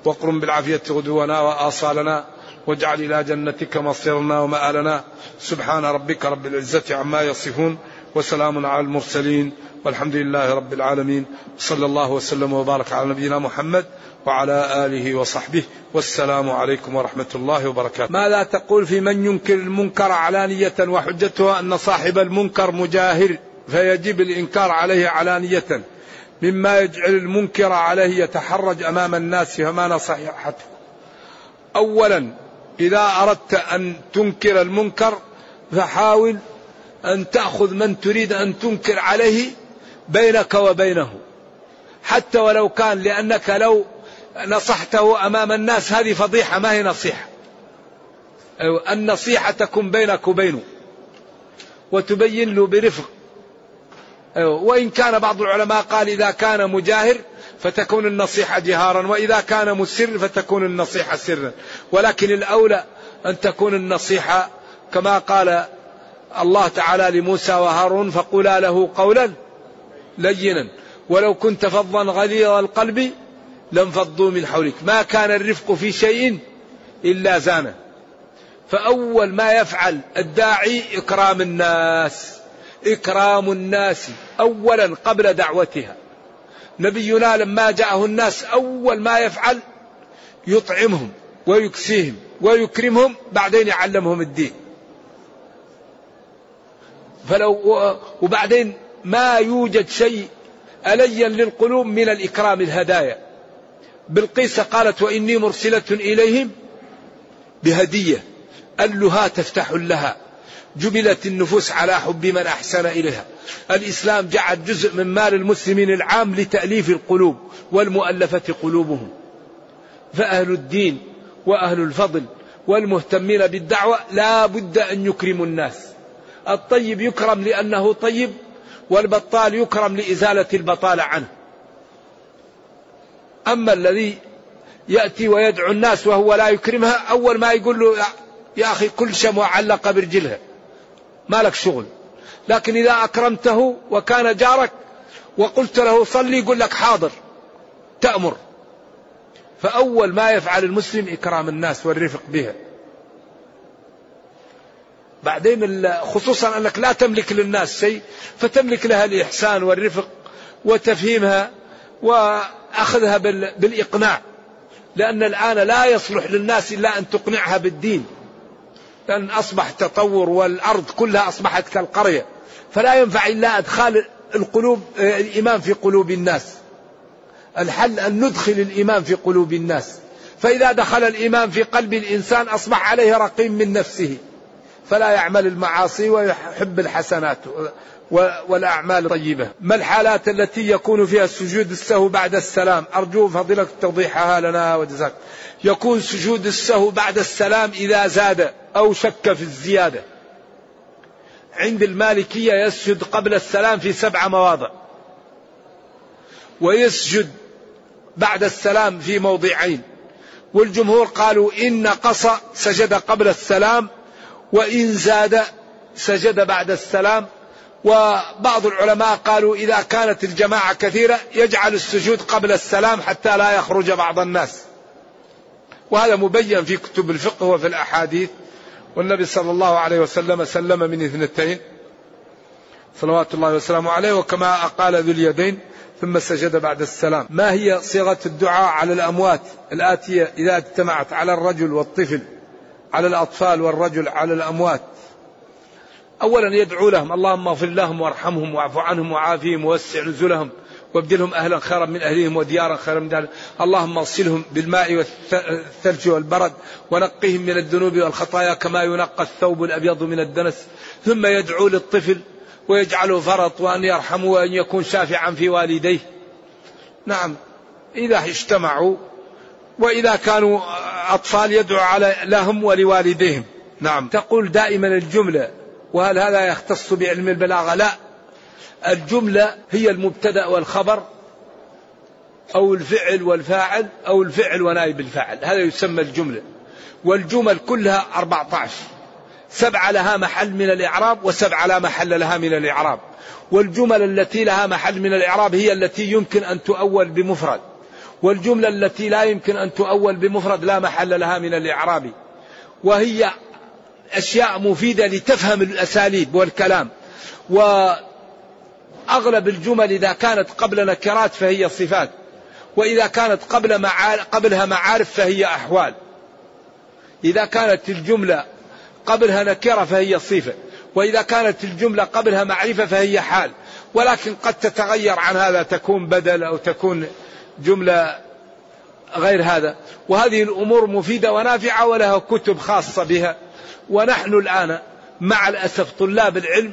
واقرم 0.04 0.40
بالعافية 0.40 0.82
غدونا 0.90 1.40
وآصالنا. 1.40 2.24
واجعل 2.66 3.00
إلى 3.00 3.24
جنتك 3.24 3.76
مصيرنا 3.76 4.40
ومآلنا 4.40 5.04
سبحان 5.40 5.84
ربك 5.84 6.24
رب 6.24 6.46
العزة 6.46 6.96
عما 6.96 7.22
يصفون 7.22 7.78
وسلام 8.14 8.66
على 8.66 8.80
المرسلين 8.80 9.52
والحمد 9.84 10.16
لله 10.16 10.54
رب 10.54 10.72
العالمين. 10.72 11.24
صلى 11.58 11.86
الله 11.86 12.10
وسلم 12.10 12.52
وبارك 12.52 12.92
على 12.92 13.08
نبينا 13.08 13.38
محمد 13.38 13.84
وعلى 14.26 14.86
آله 14.86 15.14
وصحبه. 15.14 15.62
والسلام 15.94 16.50
عليكم 16.50 16.94
ورحمة 16.94 17.26
الله 17.34 17.68
وبركاته. 17.68 18.12
ماذا 18.12 18.42
تقول 18.42 18.86
في 18.86 19.00
من 19.00 19.24
ينكر 19.24 19.54
المنكر 19.54 20.12
علانية 20.12 20.74
وحجته 20.80 21.58
أن 21.58 21.76
صاحب 21.76 22.18
المنكر 22.18 22.70
مجاهر 22.70 23.36
فيجب 23.68 24.20
الإنكار 24.20 24.70
عليه 24.70 25.08
علانية. 25.08 25.82
مما 26.42 26.78
يجعل 26.78 27.10
المنكر 27.10 27.72
عليه 27.72 28.24
يتحرج 28.24 28.82
أمام 28.82 29.14
الناس 29.14 29.60
فما 29.60 29.88
نصيحته. 29.88 30.64
أولا 31.76 32.41
إذا 32.80 33.12
أردت 33.22 33.54
أن 33.54 33.94
تنكر 34.12 34.60
المنكر 34.60 35.18
فحاول 35.72 36.38
أن 37.04 37.30
تأخذ 37.30 37.74
من 37.74 38.00
تريد 38.00 38.32
أن 38.32 38.58
تنكر 38.58 38.98
عليه 38.98 39.50
بينك 40.08 40.54
وبينه. 40.54 41.12
حتى 42.04 42.38
ولو 42.38 42.68
كان 42.68 42.98
لأنك 42.98 43.50
لو 43.50 43.84
نصحته 44.46 45.26
أمام 45.26 45.52
الناس 45.52 45.92
هذه 45.92 46.12
فضيحة 46.12 46.58
ما 46.58 46.72
هي 46.72 46.82
نصيحة؟ 46.82 47.28
النصيحة 48.90 49.50
تكون 49.50 49.90
بينك 49.90 50.28
وبينه. 50.28 50.60
وتبين 51.92 52.54
له 52.54 52.66
برفق. 52.66 53.10
وإن 54.36 54.90
كان 54.90 55.18
بعض 55.18 55.40
العلماء 55.40 55.82
قال 55.82 56.08
إذا 56.08 56.30
كان 56.30 56.70
مجاهر 56.70 57.16
فتكون 57.62 58.06
النصيحة 58.06 58.58
جهارا 58.58 59.06
وإذا 59.06 59.40
كان 59.40 59.74
مسر 59.74 60.18
فتكون 60.18 60.66
النصيحة 60.66 61.16
سرا. 61.16 61.52
ولكن 61.92 62.30
الأولى 62.30 62.84
أن 63.26 63.40
تكون 63.40 63.74
النصيحة 63.74 64.50
كما 64.94 65.18
قال 65.18 65.64
الله 66.40 66.68
تعالى 66.68 67.20
لموسى 67.20 67.54
وهارون 67.54 68.10
فقولا 68.10 68.60
له 68.60 68.90
قولا 68.94 69.30
لينا. 70.18 70.68
ولو 71.08 71.34
كنت 71.34 71.66
فظا 71.66 72.02
غليظ 72.02 72.50
القلب 72.50 73.10
لانفضوا 73.72 74.30
من 74.30 74.46
حولك. 74.46 74.74
ما 74.82 75.02
كان 75.02 75.30
الرفق 75.30 75.72
في 75.72 75.92
شيء 75.92 76.38
إلا 77.04 77.38
زانه. 77.38 77.74
فأول 78.70 79.32
ما 79.34 79.52
يفعل 79.52 80.00
الداعي 80.16 80.82
إكرام 80.94 81.40
الناس. 81.40 82.32
إكرام 82.86 83.52
الناس 83.52 84.08
أولا 84.40 84.94
قبل 85.04 85.34
دعوتها. 85.34 86.01
نبينا 86.78 87.36
لما 87.36 87.70
جاءه 87.70 88.04
الناس 88.04 88.44
أول 88.44 89.00
ما 89.00 89.18
يفعل 89.18 89.58
يطعمهم 90.46 91.10
ويكسيهم 91.46 92.16
ويكرمهم 92.40 93.14
بعدين 93.32 93.68
يعلمهم 93.68 94.20
الدين. 94.20 94.52
فلو 97.28 97.96
وبعدين 98.22 98.72
ما 99.04 99.36
يوجد 99.36 99.88
شيء 99.88 100.28
أليا 100.86 101.28
للقلوب 101.28 101.86
من 101.86 102.08
الإكرام 102.08 102.60
الهدايا. 102.60 103.18
بالقيس 104.08 104.60
قالت 104.60 105.02
وإني 105.02 105.36
مرسلة 105.36 105.82
إليهم 105.90 106.50
بهدية 107.62 108.24
اللها 108.80 109.28
تفتح 109.28 109.72
لها. 109.72 110.16
جبلت 110.76 111.26
النفوس 111.26 111.72
على 111.72 112.00
حب 112.00 112.26
من 112.26 112.46
أحسن 112.46 112.86
إليها. 112.86 113.24
الإسلام 113.70 114.28
جعل 114.28 114.64
جزء 114.64 114.94
من 114.94 115.06
مال 115.06 115.34
المسلمين 115.34 115.90
العام 115.90 116.34
لتأليف 116.34 116.90
القلوب 116.90 117.36
والمؤلفة 117.72 118.54
قلوبهم. 118.62 119.08
فأهل 120.14 120.50
الدين 120.50 120.98
وأهل 121.46 121.80
الفضل 121.80 122.22
والمهتمين 122.66 123.46
بالدعوة 123.46 123.98
لا 124.12 124.46
بد 124.46 124.78
أن 124.78 125.06
يكرموا 125.06 125.46
الناس. 125.46 125.88
الطيب 126.48 127.00
يكرم 127.00 127.42
لأنه 127.42 127.92
طيب 127.92 128.30
والبطال 128.90 129.54
يكرم 129.54 129.96
لإزالة 129.96 130.46
البطالة 130.54 131.02
عنه. 131.02 131.28
أما 133.46 133.72
الذي 133.72 134.18
يأتي 134.88 135.28
ويدعو 135.28 135.70
الناس 135.70 136.06
وهو 136.06 136.34
لا 136.34 136.48
يكرمها 136.48 136.92
أول 137.10 137.38
ما 137.38 137.52
يقول 137.52 137.78
له 137.78 137.96
يا 138.56 138.72
أخي 138.72 138.88
كل 138.88 139.14
شموع 139.14 139.46
علق 139.46 139.90
برجلها 139.90 140.38
ما 141.28 141.42
لك 141.42 141.54
شغل. 141.54 141.84
لكن 142.48 142.76
إذا 142.76 143.04
أكرمته 143.04 143.76
وكان 143.90 144.36
جارك 144.36 144.70
وقلت 145.38 145.78
له 145.78 146.04
صلي 146.04 146.38
يقول 146.38 146.60
لك 146.60 146.72
حاضر 146.72 147.10
تأمر. 148.00 148.36
فأول 149.62 150.14
ما 150.14 150.30
يفعل 150.30 150.64
المسلم 150.64 151.08
إكرام 151.08 151.48
الناس 151.48 151.86
والرفق 151.86 152.22
بها. 152.28 152.54
بعدين 155.22 155.88
خصوصا 155.92 156.56
أنك 156.56 156.78
لا 156.78 156.92
تملك 156.92 157.32
للناس 157.32 157.80
شيء 157.80 158.02
فتملك 158.38 158.86
لها 158.86 159.04
الإحسان 159.04 159.62
والرفق 159.62 160.08
وتفهيمها 160.64 161.50
وأخذها 162.02 163.18
بالإقناع. 163.58 164.20
لأن 164.96 165.22
الآن 165.22 165.58
لا 165.58 165.84
يصلح 165.84 166.30
للناس 166.30 166.72
إلا 166.72 166.98
أن 166.98 167.10
تقنعها 167.10 167.56
بالدين. 167.56 168.06
لأن 169.12 169.30
أصبح 169.30 169.70
تطور 169.70 170.30
والأرض 170.30 170.84
كلها 170.96 171.28
أصبحت 171.28 171.68
كالقرية. 171.68 172.26
فلا 172.74 172.94
ينفع 172.94 173.26
إلا 173.26 173.58
أدخال 173.58 174.04
القلوب 174.34 174.82
الإيمان 174.98 175.60
في 175.60 175.72
قلوب 175.72 176.10
الناس. 176.10 176.42
الحل 177.58 178.00
أن 178.00 178.24
ندخل 178.24 178.52
الإيمان 178.52 179.04
في 179.04 179.14
قلوب 179.14 179.52
الناس. 179.52 179.92
فإذا 180.42 180.72
دخل 180.72 181.04
الإيمان 181.04 181.50
في 181.50 181.62
قلب 181.62 181.94
الإنسان 181.94 182.48
أصبح 182.48 182.90
عليه 182.90 183.16
رقيم 183.16 183.52
من 183.52 183.72
نفسه. 183.72 184.16
فلا 184.90 185.10
يعمل 185.10 185.46
المعاصي 185.46 186.10
ويحب 186.10 186.80
الحسنات 186.80 187.38
والأعمال 188.48 189.04
الطيبة. 189.04 189.48
ما 189.60 189.74
الحالات 189.74 190.28
التي 190.28 190.70
يكون 190.70 191.06
فيها 191.06 191.24
السجود 191.24 191.70
السهو 191.70 192.08
بعد 192.08 192.34
السلام؟ 192.34 192.84
أرجو 192.94 193.28
فضلك 193.28 193.68
توضيحها 193.80 194.40
لنا 194.40 194.76
وجزاك. 194.76 195.12
يكون 195.64 196.00
سجود 196.00 196.46
السهو 196.46 196.90
بعد 196.90 197.18
السلام 197.18 197.70
إذا 197.74 198.06
زاد. 198.06 198.50
أو 198.76 198.92
شك 198.92 199.32
في 199.32 199.42
الزيادة. 199.42 200.02
عند 201.54 201.82
المالكية 201.82 202.52
يسجد 202.52 203.02
قبل 203.02 203.34
السلام 203.34 203.78
في 203.78 203.92
سبع 203.92 204.28
مواضع. 204.28 204.70
ويسجد 206.60 207.30
بعد 208.16 208.44
السلام 208.44 208.98
في 208.98 209.18
موضعين. 209.18 209.82
والجمهور 210.54 211.06
قالوا 211.06 211.52
إن 211.58 211.82
نقص 211.82 212.26
سجد 212.54 212.94
قبل 212.94 213.28
السلام 213.28 213.88
وإن 214.52 214.92
زاد 214.92 215.42
سجد 215.96 216.46
بعد 216.46 216.70
السلام. 216.70 217.26
وبعض 217.84 218.66
العلماء 218.66 219.16
قالوا 219.16 219.56
إذا 219.56 219.82
كانت 219.82 220.24
الجماعة 220.24 220.74
كثيرة 220.74 221.20
يجعل 221.34 221.74
السجود 221.74 222.22
قبل 222.22 222.52
السلام 222.52 223.00
حتى 223.02 223.36
لا 223.36 223.52
يخرج 223.52 223.90
بعض 223.90 224.18
الناس. 224.18 224.62
وهذا 225.90 226.16
مبين 226.16 226.64
في 226.64 226.76
كتب 226.76 227.10
الفقه 227.10 227.46
وفي 227.46 227.66
الأحاديث. 227.66 228.30
والنبي 228.96 229.24
صلى 229.24 229.50
الله 229.50 229.78
عليه 229.78 230.00
وسلم 230.00 230.44
سلم 230.44 230.78
من 230.78 231.04
اثنتين. 231.04 231.58
صلوات 233.00 233.34
الله 233.34 233.54
وسلامه 233.54 233.90
عليه 233.90 234.12
وكما 234.12 234.66
قال 234.66 234.94
ذو 234.94 235.10
اليدين 235.10 235.58
ثم 236.00 236.18
سجد 236.18 236.56
بعد 236.56 236.80
السلام. 236.80 237.26
ما 237.30 237.52
هي 237.52 237.78
صيغة 237.82 238.18
الدعاء 238.26 238.68
على 238.68 238.92
الأموات 238.92 239.40
الآتية 239.72 240.32
إذا 240.38 240.56
اجتمعت 240.56 241.12
على 241.12 241.34
الرجل 241.34 241.72
والطفل 241.72 242.20
على 242.92 243.06
الأطفال 243.06 243.62
والرجل 243.62 244.08
على 244.08 244.34
الأموات؟ 244.34 244.80
أولا 246.22 246.56
يدعو 246.56 246.88
لهم 246.88 247.12
اللهم 247.12 247.48
اغفر 247.48 247.66
لهم 247.66 248.00
وارحمهم 248.00 248.54
واعف 248.54 248.78
عنهم 248.78 249.12
وعافهم 249.12 249.64
ووسع 249.64 250.00
نزلهم. 250.04 250.50
وابدلهم 250.94 251.34
أهلا 251.34 251.58
خيرا 251.58 251.86
من 251.86 252.02
أهلهم 252.02 252.36
وديارا 252.36 252.76
خيرا 252.76 253.00
من 253.00 253.08
دارهم 253.08 253.28
اللهم 253.60 253.98
اغسلهم 253.98 254.44
بالماء 254.52 254.94
والثلج 254.94 256.08
والبرد 256.08 256.52
ونقهم 256.90 257.40
من 257.40 257.56
الذنوب 257.56 257.96
والخطايا 257.96 258.54
كما 258.54 258.82
ينقى 258.82 259.22
الثوب 259.22 259.64
الأبيض 259.64 260.02
من 260.02 260.20
الدنس. 260.20 260.66
ثم 261.04 261.26
يدعو 261.26 261.68
للطفل 261.68 262.20
ويجعله 262.68 263.20
فرط 263.20 263.60
وأن 263.60 263.84
يرحمه 263.84 264.30
وأن 264.30 264.52
يكون 264.52 264.84
شافعا 264.84 265.30
في 265.30 265.48
والديه. 265.48 265.98
نعم. 267.06 267.34
إذا 267.96 268.24
اجتمعوا 268.24 268.96
وإذا 269.78 270.16
كانوا 270.16 270.60
أطفال 271.14 271.52
يدعو 271.52 271.80
على 271.80 272.16
لهم 272.24 272.64
ولوالديهم. 272.64 273.44
نعم. 273.80 274.08
تقول 274.08 274.52
دائما 274.52 274.88
الجملة 274.88 275.50
وهل 275.92 276.18
هذا 276.18 276.46
يختص 276.46 276.92
بعلم 276.92 277.28
البلاغة؟ 277.28 277.74
لا. 277.74 277.90
الجملة 278.88 279.54
هي 279.70 279.90
المبتدأ 279.90 280.46
والخبر 280.46 281.02
أو 282.54 282.74
الفعل 282.74 283.22
والفاعل 283.22 283.88
أو 284.06 284.22
الفعل 284.22 284.62
ونائب 284.62 285.00
الفاعل. 285.00 285.38
هذا 285.42 285.58
يسمى 285.58 286.02
الجملة. 286.02 286.42
والجمل 287.04 287.58
كلها 287.58 288.06
14 288.16 288.70
سبعة 289.50 289.90
لها 289.90 290.16
محل 290.16 290.50
من 290.50 290.70
الإعراب 290.70 291.24
وسبعة 291.24 291.66
لا 291.66 291.78
محل 291.78 292.20
لها 292.20 292.38
من 292.38 292.54
الإعراب. 292.54 293.00
والجمل 293.52 294.02
التي 294.02 294.44
لها 294.44 294.66
محل 294.66 295.00
من 295.00 295.12
الإعراب 295.14 295.54
هي 295.54 295.72
التي 295.72 296.12
يمكن 296.12 296.44
أن 296.44 296.62
تؤول 296.62 297.08
بمفرد. 297.08 297.60
والجملة 298.22 298.68
التي 298.68 299.08
لا 299.08 299.22
يمكن 299.22 299.56
أن 299.56 299.74
تؤول 299.74 300.16
بمفرد 300.16 300.64
لا 300.64 300.78
محل 300.78 301.20
لها 301.20 301.38
من 301.38 301.54
الإعراب. 301.54 302.10
وهي 302.84 303.30
أشياء 304.12 304.58
مفيدة 304.58 305.06
لتفهم 305.06 305.62
الأساليب 305.62 306.34
والكلام. 306.34 306.88
وأغلب 309.12 309.48
الجمل 309.48 309.90
إذا 309.90 310.12
كانت 310.12 310.50
قبل 310.50 310.86
نكرات 310.86 311.34
فهي 311.34 311.68
صفات 311.68 312.10
وإذا 312.76 313.06
كانت 313.06 313.42
قبل 313.50 313.86
قبلها 314.32 314.66
معارف 314.66 315.10
فهي 315.10 315.44
أحوال. 315.44 315.94
إذا 317.24 317.44
كانت 317.44 317.88
الجملة 317.88 318.44
قبلها 319.06 319.44
نكرة 319.44 319.84
فهي 319.84 320.18
صفة 320.18 320.54
وإذا 320.94 321.22
كانت 321.22 321.64
الجملة 321.64 322.04
قبلها 322.04 322.44
معرفة 322.44 322.86
فهي 322.86 323.20
حال. 323.20 323.50
ولكن 323.94 324.34
قد 324.34 324.54
تتغير 324.54 325.18
عن 325.18 325.36
هذا 325.36 325.62
تكون 325.62 326.06
بدل 326.06 326.42
أو 326.44 326.56
تكون 326.56 327.06
جملة 327.58 328.18
غير 329.16 329.42
هذا. 329.42 329.76
وهذه 330.08 330.42
الأمور 330.42 330.86
مفيدة 330.86 331.32
ونافعة 331.32 331.86
ولها 331.86 332.18
كتب 332.18 332.58
خاصة 332.58 333.04
بها. 333.04 333.36
ونحن 333.90 334.34
الآن 334.34 334.78
مع 335.20 335.48
الأسف 335.48 335.92
طلاب 335.98 336.36
العلم 336.36 336.72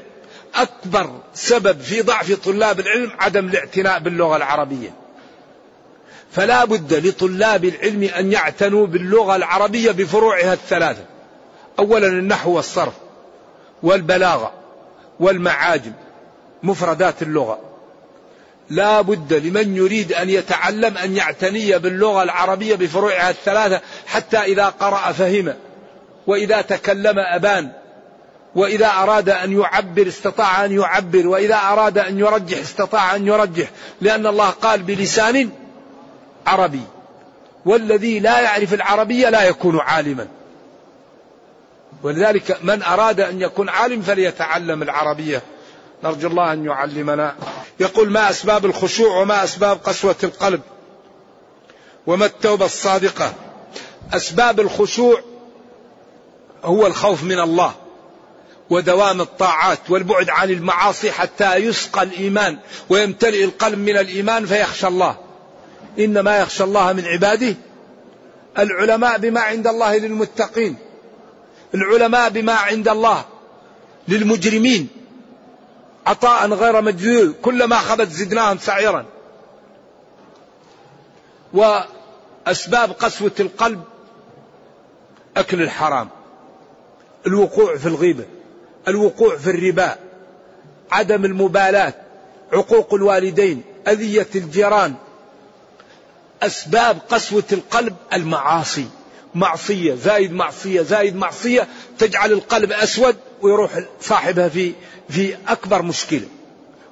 أكبر 0.55 1.19
سبب 1.33 1.81
في 1.81 2.01
ضعف 2.01 2.33
طلاب 2.33 2.79
العلم 2.79 3.11
عدم 3.19 3.47
الاعتناء 3.47 3.99
باللغة 3.99 4.35
العربية. 4.35 4.93
فلا 6.31 6.65
بد 6.65 6.93
لطلاب 6.93 7.65
العلم 7.65 8.03
أن 8.03 8.31
يعتنوا 8.31 8.87
باللغة 8.87 9.35
العربية 9.35 9.91
بفروعها 9.91 10.53
الثلاثة. 10.53 11.05
أولا 11.79 12.07
النحو 12.07 12.51
والصرف 12.51 12.93
والبلاغة 13.83 14.53
والمعاجم 15.19 15.93
مفردات 16.63 17.21
اللغة. 17.21 17.59
لا 18.69 19.01
بد 19.01 19.33
لمن 19.33 19.77
يريد 19.77 20.13
أن 20.13 20.29
يتعلم 20.29 20.97
أن 20.97 21.15
يعتني 21.17 21.79
باللغة 21.79 22.23
العربية 22.23 22.75
بفروعها 22.75 23.29
الثلاثة 23.29 23.81
حتى 24.07 24.37
إذا 24.37 24.65
قرأ 24.65 25.11
فهم 25.11 25.53
وإذا 26.27 26.61
تكلم 26.61 27.19
أبان. 27.19 27.71
وإذا 28.55 28.87
أراد 28.87 29.29
أن 29.29 29.59
يعبر 29.59 30.07
استطاع 30.07 30.65
أن 30.65 30.71
يعبر 30.71 31.27
وإذا 31.27 31.55
أراد 31.55 31.97
أن 31.97 32.19
يرجح 32.19 32.57
استطاع 32.57 33.15
أن 33.15 33.27
يرجح 33.27 33.69
لأن 34.01 34.27
الله 34.27 34.49
قال 34.49 34.83
بلسان 34.83 35.49
عربي 36.47 36.83
والذي 37.65 38.19
لا 38.19 38.39
يعرف 38.39 38.73
العربية 38.73 39.29
لا 39.29 39.43
يكون 39.43 39.79
عالما. 39.79 40.27
ولذلك 42.03 42.57
من 42.63 42.83
أراد 42.83 43.19
أن 43.19 43.41
يكون 43.41 43.69
عالم 43.69 44.01
فليتعلم 44.01 44.81
العربية. 44.81 45.41
نرجو 46.03 46.27
الله 46.27 46.53
أن 46.53 46.65
يعلمنا. 46.65 47.35
يقول 47.79 48.09
ما 48.09 48.29
أسباب 48.29 48.65
الخشوع 48.65 49.21
وما 49.21 49.43
أسباب 49.43 49.77
قسوة 49.83 50.15
القلب؟ 50.23 50.61
وما 52.07 52.25
التوبة 52.25 52.65
الصادقة؟ 52.65 53.33
أسباب 54.13 54.59
الخشوع 54.59 55.19
هو 56.63 56.87
الخوف 56.87 57.23
من 57.23 57.39
الله. 57.39 57.73
ودوام 58.69 59.21
الطاعات 59.21 59.89
والبعد 59.89 60.29
عن 60.29 60.49
المعاصي 60.49 61.11
حتى 61.11 61.55
يسقى 61.55 62.03
الإيمان 62.03 62.57
ويمتلئ 62.89 63.43
القلب 63.43 63.79
من 63.79 63.97
الإيمان 63.97 64.45
فيخشى 64.45 64.87
الله. 64.87 65.17
إنما 65.99 66.39
يخشى 66.39 66.63
الله 66.63 66.93
من 66.93 67.05
عباده 67.05 67.55
العلماء 68.57 69.17
بما 69.17 69.41
عند 69.41 69.67
الله 69.67 69.97
للمتقين 69.97 70.75
العلماء 71.75 72.29
بما 72.29 72.53
عند 72.53 72.87
الله 72.87 73.25
للمجرمين. 74.07 74.87
عطاء 76.07 76.49
غير 76.49 76.81
مجذوذ 76.81 77.33
كلما 77.41 77.79
خبت 77.79 78.09
زدناهم 78.09 78.57
سعيرا. 78.57 79.05
وأسباب 81.53 82.91
قسوة 82.91 83.31
القلب 83.39 83.83
أكل 85.37 85.61
الحرام 85.61 86.09
الوقوع 87.27 87.77
في 87.77 87.85
الغيبة. 87.85 88.25
الوقوع 88.89 89.37
في 89.37 89.49
الربا 89.49 89.95
عدم 90.91 91.25
المبالاة 91.25 91.93
عقوق 92.53 92.93
الوالدين 92.93 93.63
أذية 93.87 94.27
الجيران 94.35 94.95
أسباب 96.43 96.97
قسوة 97.09 97.43
القلب 97.51 97.95
المعاصي 98.13 98.87
معصية 99.35 99.93
زايد 99.93 100.33
معصية 100.33 100.81
زايد 100.81 101.15
معصية 101.15 101.67
تجعل 101.97 102.31
القلب 102.31 102.71
أسود 102.71 103.15
ويروح 103.41 103.71
صاحبها 104.01 104.49
في 104.49 104.73
في 105.09 105.37
أكبر 105.47 105.81
مشكلة. 105.81 106.27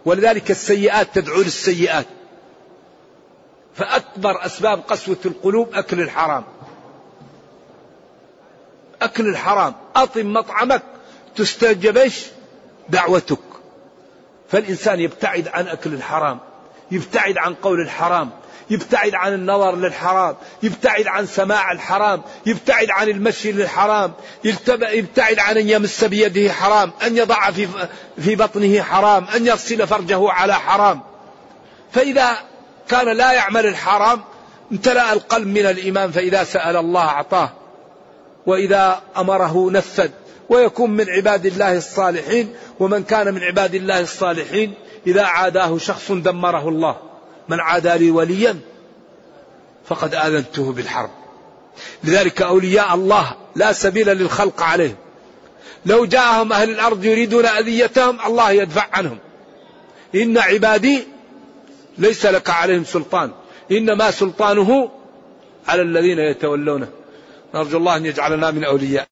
ولذلك 0.05 0.51
السيئات 0.51 1.07
تدعو 1.15 1.41
للسيئات. 1.41 2.05
فأكبر 3.75 4.45
أسباب 4.45 4.79
قسوة 4.79 5.17
القلوب 5.25 5.73
أكل 5.73 6.01
الحرام. 6.01 6.43
أكل 9.01 9.27
الحرام. 9.27 9.73
أطم 9.95 10.33
مطعمك. 10.33 10.83
تستجبش 11.37 12.25
دعوتك. 12.89 13.39
فالإنسان 14.49 14.99
يبتعد 14.99 15.47
عن 15.47 15.67
أكل 15.67 15.93
الحرام 15.93 16.39
يبتعد 16.91 17.37
عن 17.37 17.53
قول 17.53 17.81
الحرام 17.81 18.29
يبتعد 18.69 19.15
عن 19.15 19.33
النظر 19.33 19.75
للحرام 19.75 20.35
يبتعد 20.63 21.07
عن 21.07 21.25
سماع 21.25 21.71
الحرام 21.71 22.21
يبتعد 22.45 22.89
عن 22.89 23.09
المشي 23.09 23.51
للحرام 23.51 24.13
يبتعد 24.43 25.39
عن 25.39 25.57
أن 25.57 25.69
يمس 25.69 26.03
بيده 26.03 26.53
حرام 26.53 26.91
أن 27.03 27.17
يضع 27.17 27.51
في, 27.51 27.67
في 28.21 28.35
بطنه 28.35 28.81
حرام 28.81 29.25
أن 29.35 29.47
يغسل 29.47 29.87
فرجه 29.87 30.31
على 30.31 30.53
حرام. 30.53 31.01
فإذا 31.91 32.37
كان 32.89 33.17
لا 33.17 33.31
يعمل 33.31 33.65
الحرام 33.65 34.21
امتلأ 34.71 35.13
القلب 35.13 35.47
من 35.47 35.65
الإيمان 35.65 36.11
فإذا 36.11 36.43
سأل 36.43 36.75
الله 36.75 37.05
أعطاه. 37.05 37.49
وإذا 38.45 39.01
أمره 39.17 39.71
نفذ. 39.71 40.09
ويكون 40.49 40.89
من 40.89 41.09
عباد 41.09 41.45
الله 41.45 41.77
الصالحين 41.77 42.53
ومن 42.79 43.03
كان 43.03 43.33
من 43.33 43.43
عباد 43.43 43.75
الله 43.75 43.99
الصالحين 43.99 44.73
إذا 45.07 45.23
عاداه 45.23 45.77
شخص 45.77 46.11
دمره 46.11 46.69
الله. 46.69 46.97
من 47.49 47.59
عادى 47.59 47.97
لي 47.97 48.11
وليا 48.11 48.59
فقد 49.87 50.15
آذنته 50.15 50.71
بالحرب. 50.73 51.09
لذلك 52.03 52.41
أولياء 52.41 52.95
الله 52.95 53.35
لا 53.55 53.73
سبيل 53.73 54.07
للخلق 54.07 54.61
عليهم. 54.61 54.95
لو 55.85 56.05
جاءهم 56.05 56.53
أهل 56.53 56.69
الأرض 56.69 57.05
يريدون 57.05 57.45
أذيتهم 57.45 58.17
الله 58.25 58.51
يدفع 58.51 58.87
عنهم. 58.91 59.17
إن 60.15 60.37
عبادي 60.37 61.07
ليس 61.97 62.25
لك 62.25 62.49
عليهم 62.49 62.83
سلطان. 62.83 63.31
إنما 63.71 64.11
سلطانه 64.11 64.91
على 65.67 65.81
الذين 65.81 66.19
يتولونه. 66.19 66.87
نرجو 67.55 67.77
الله 67.77 67.97
أن 67.97 68.05
يجعلنا 68.05 68.51
من 68.51 68.63
أولياء. 68.63 69.07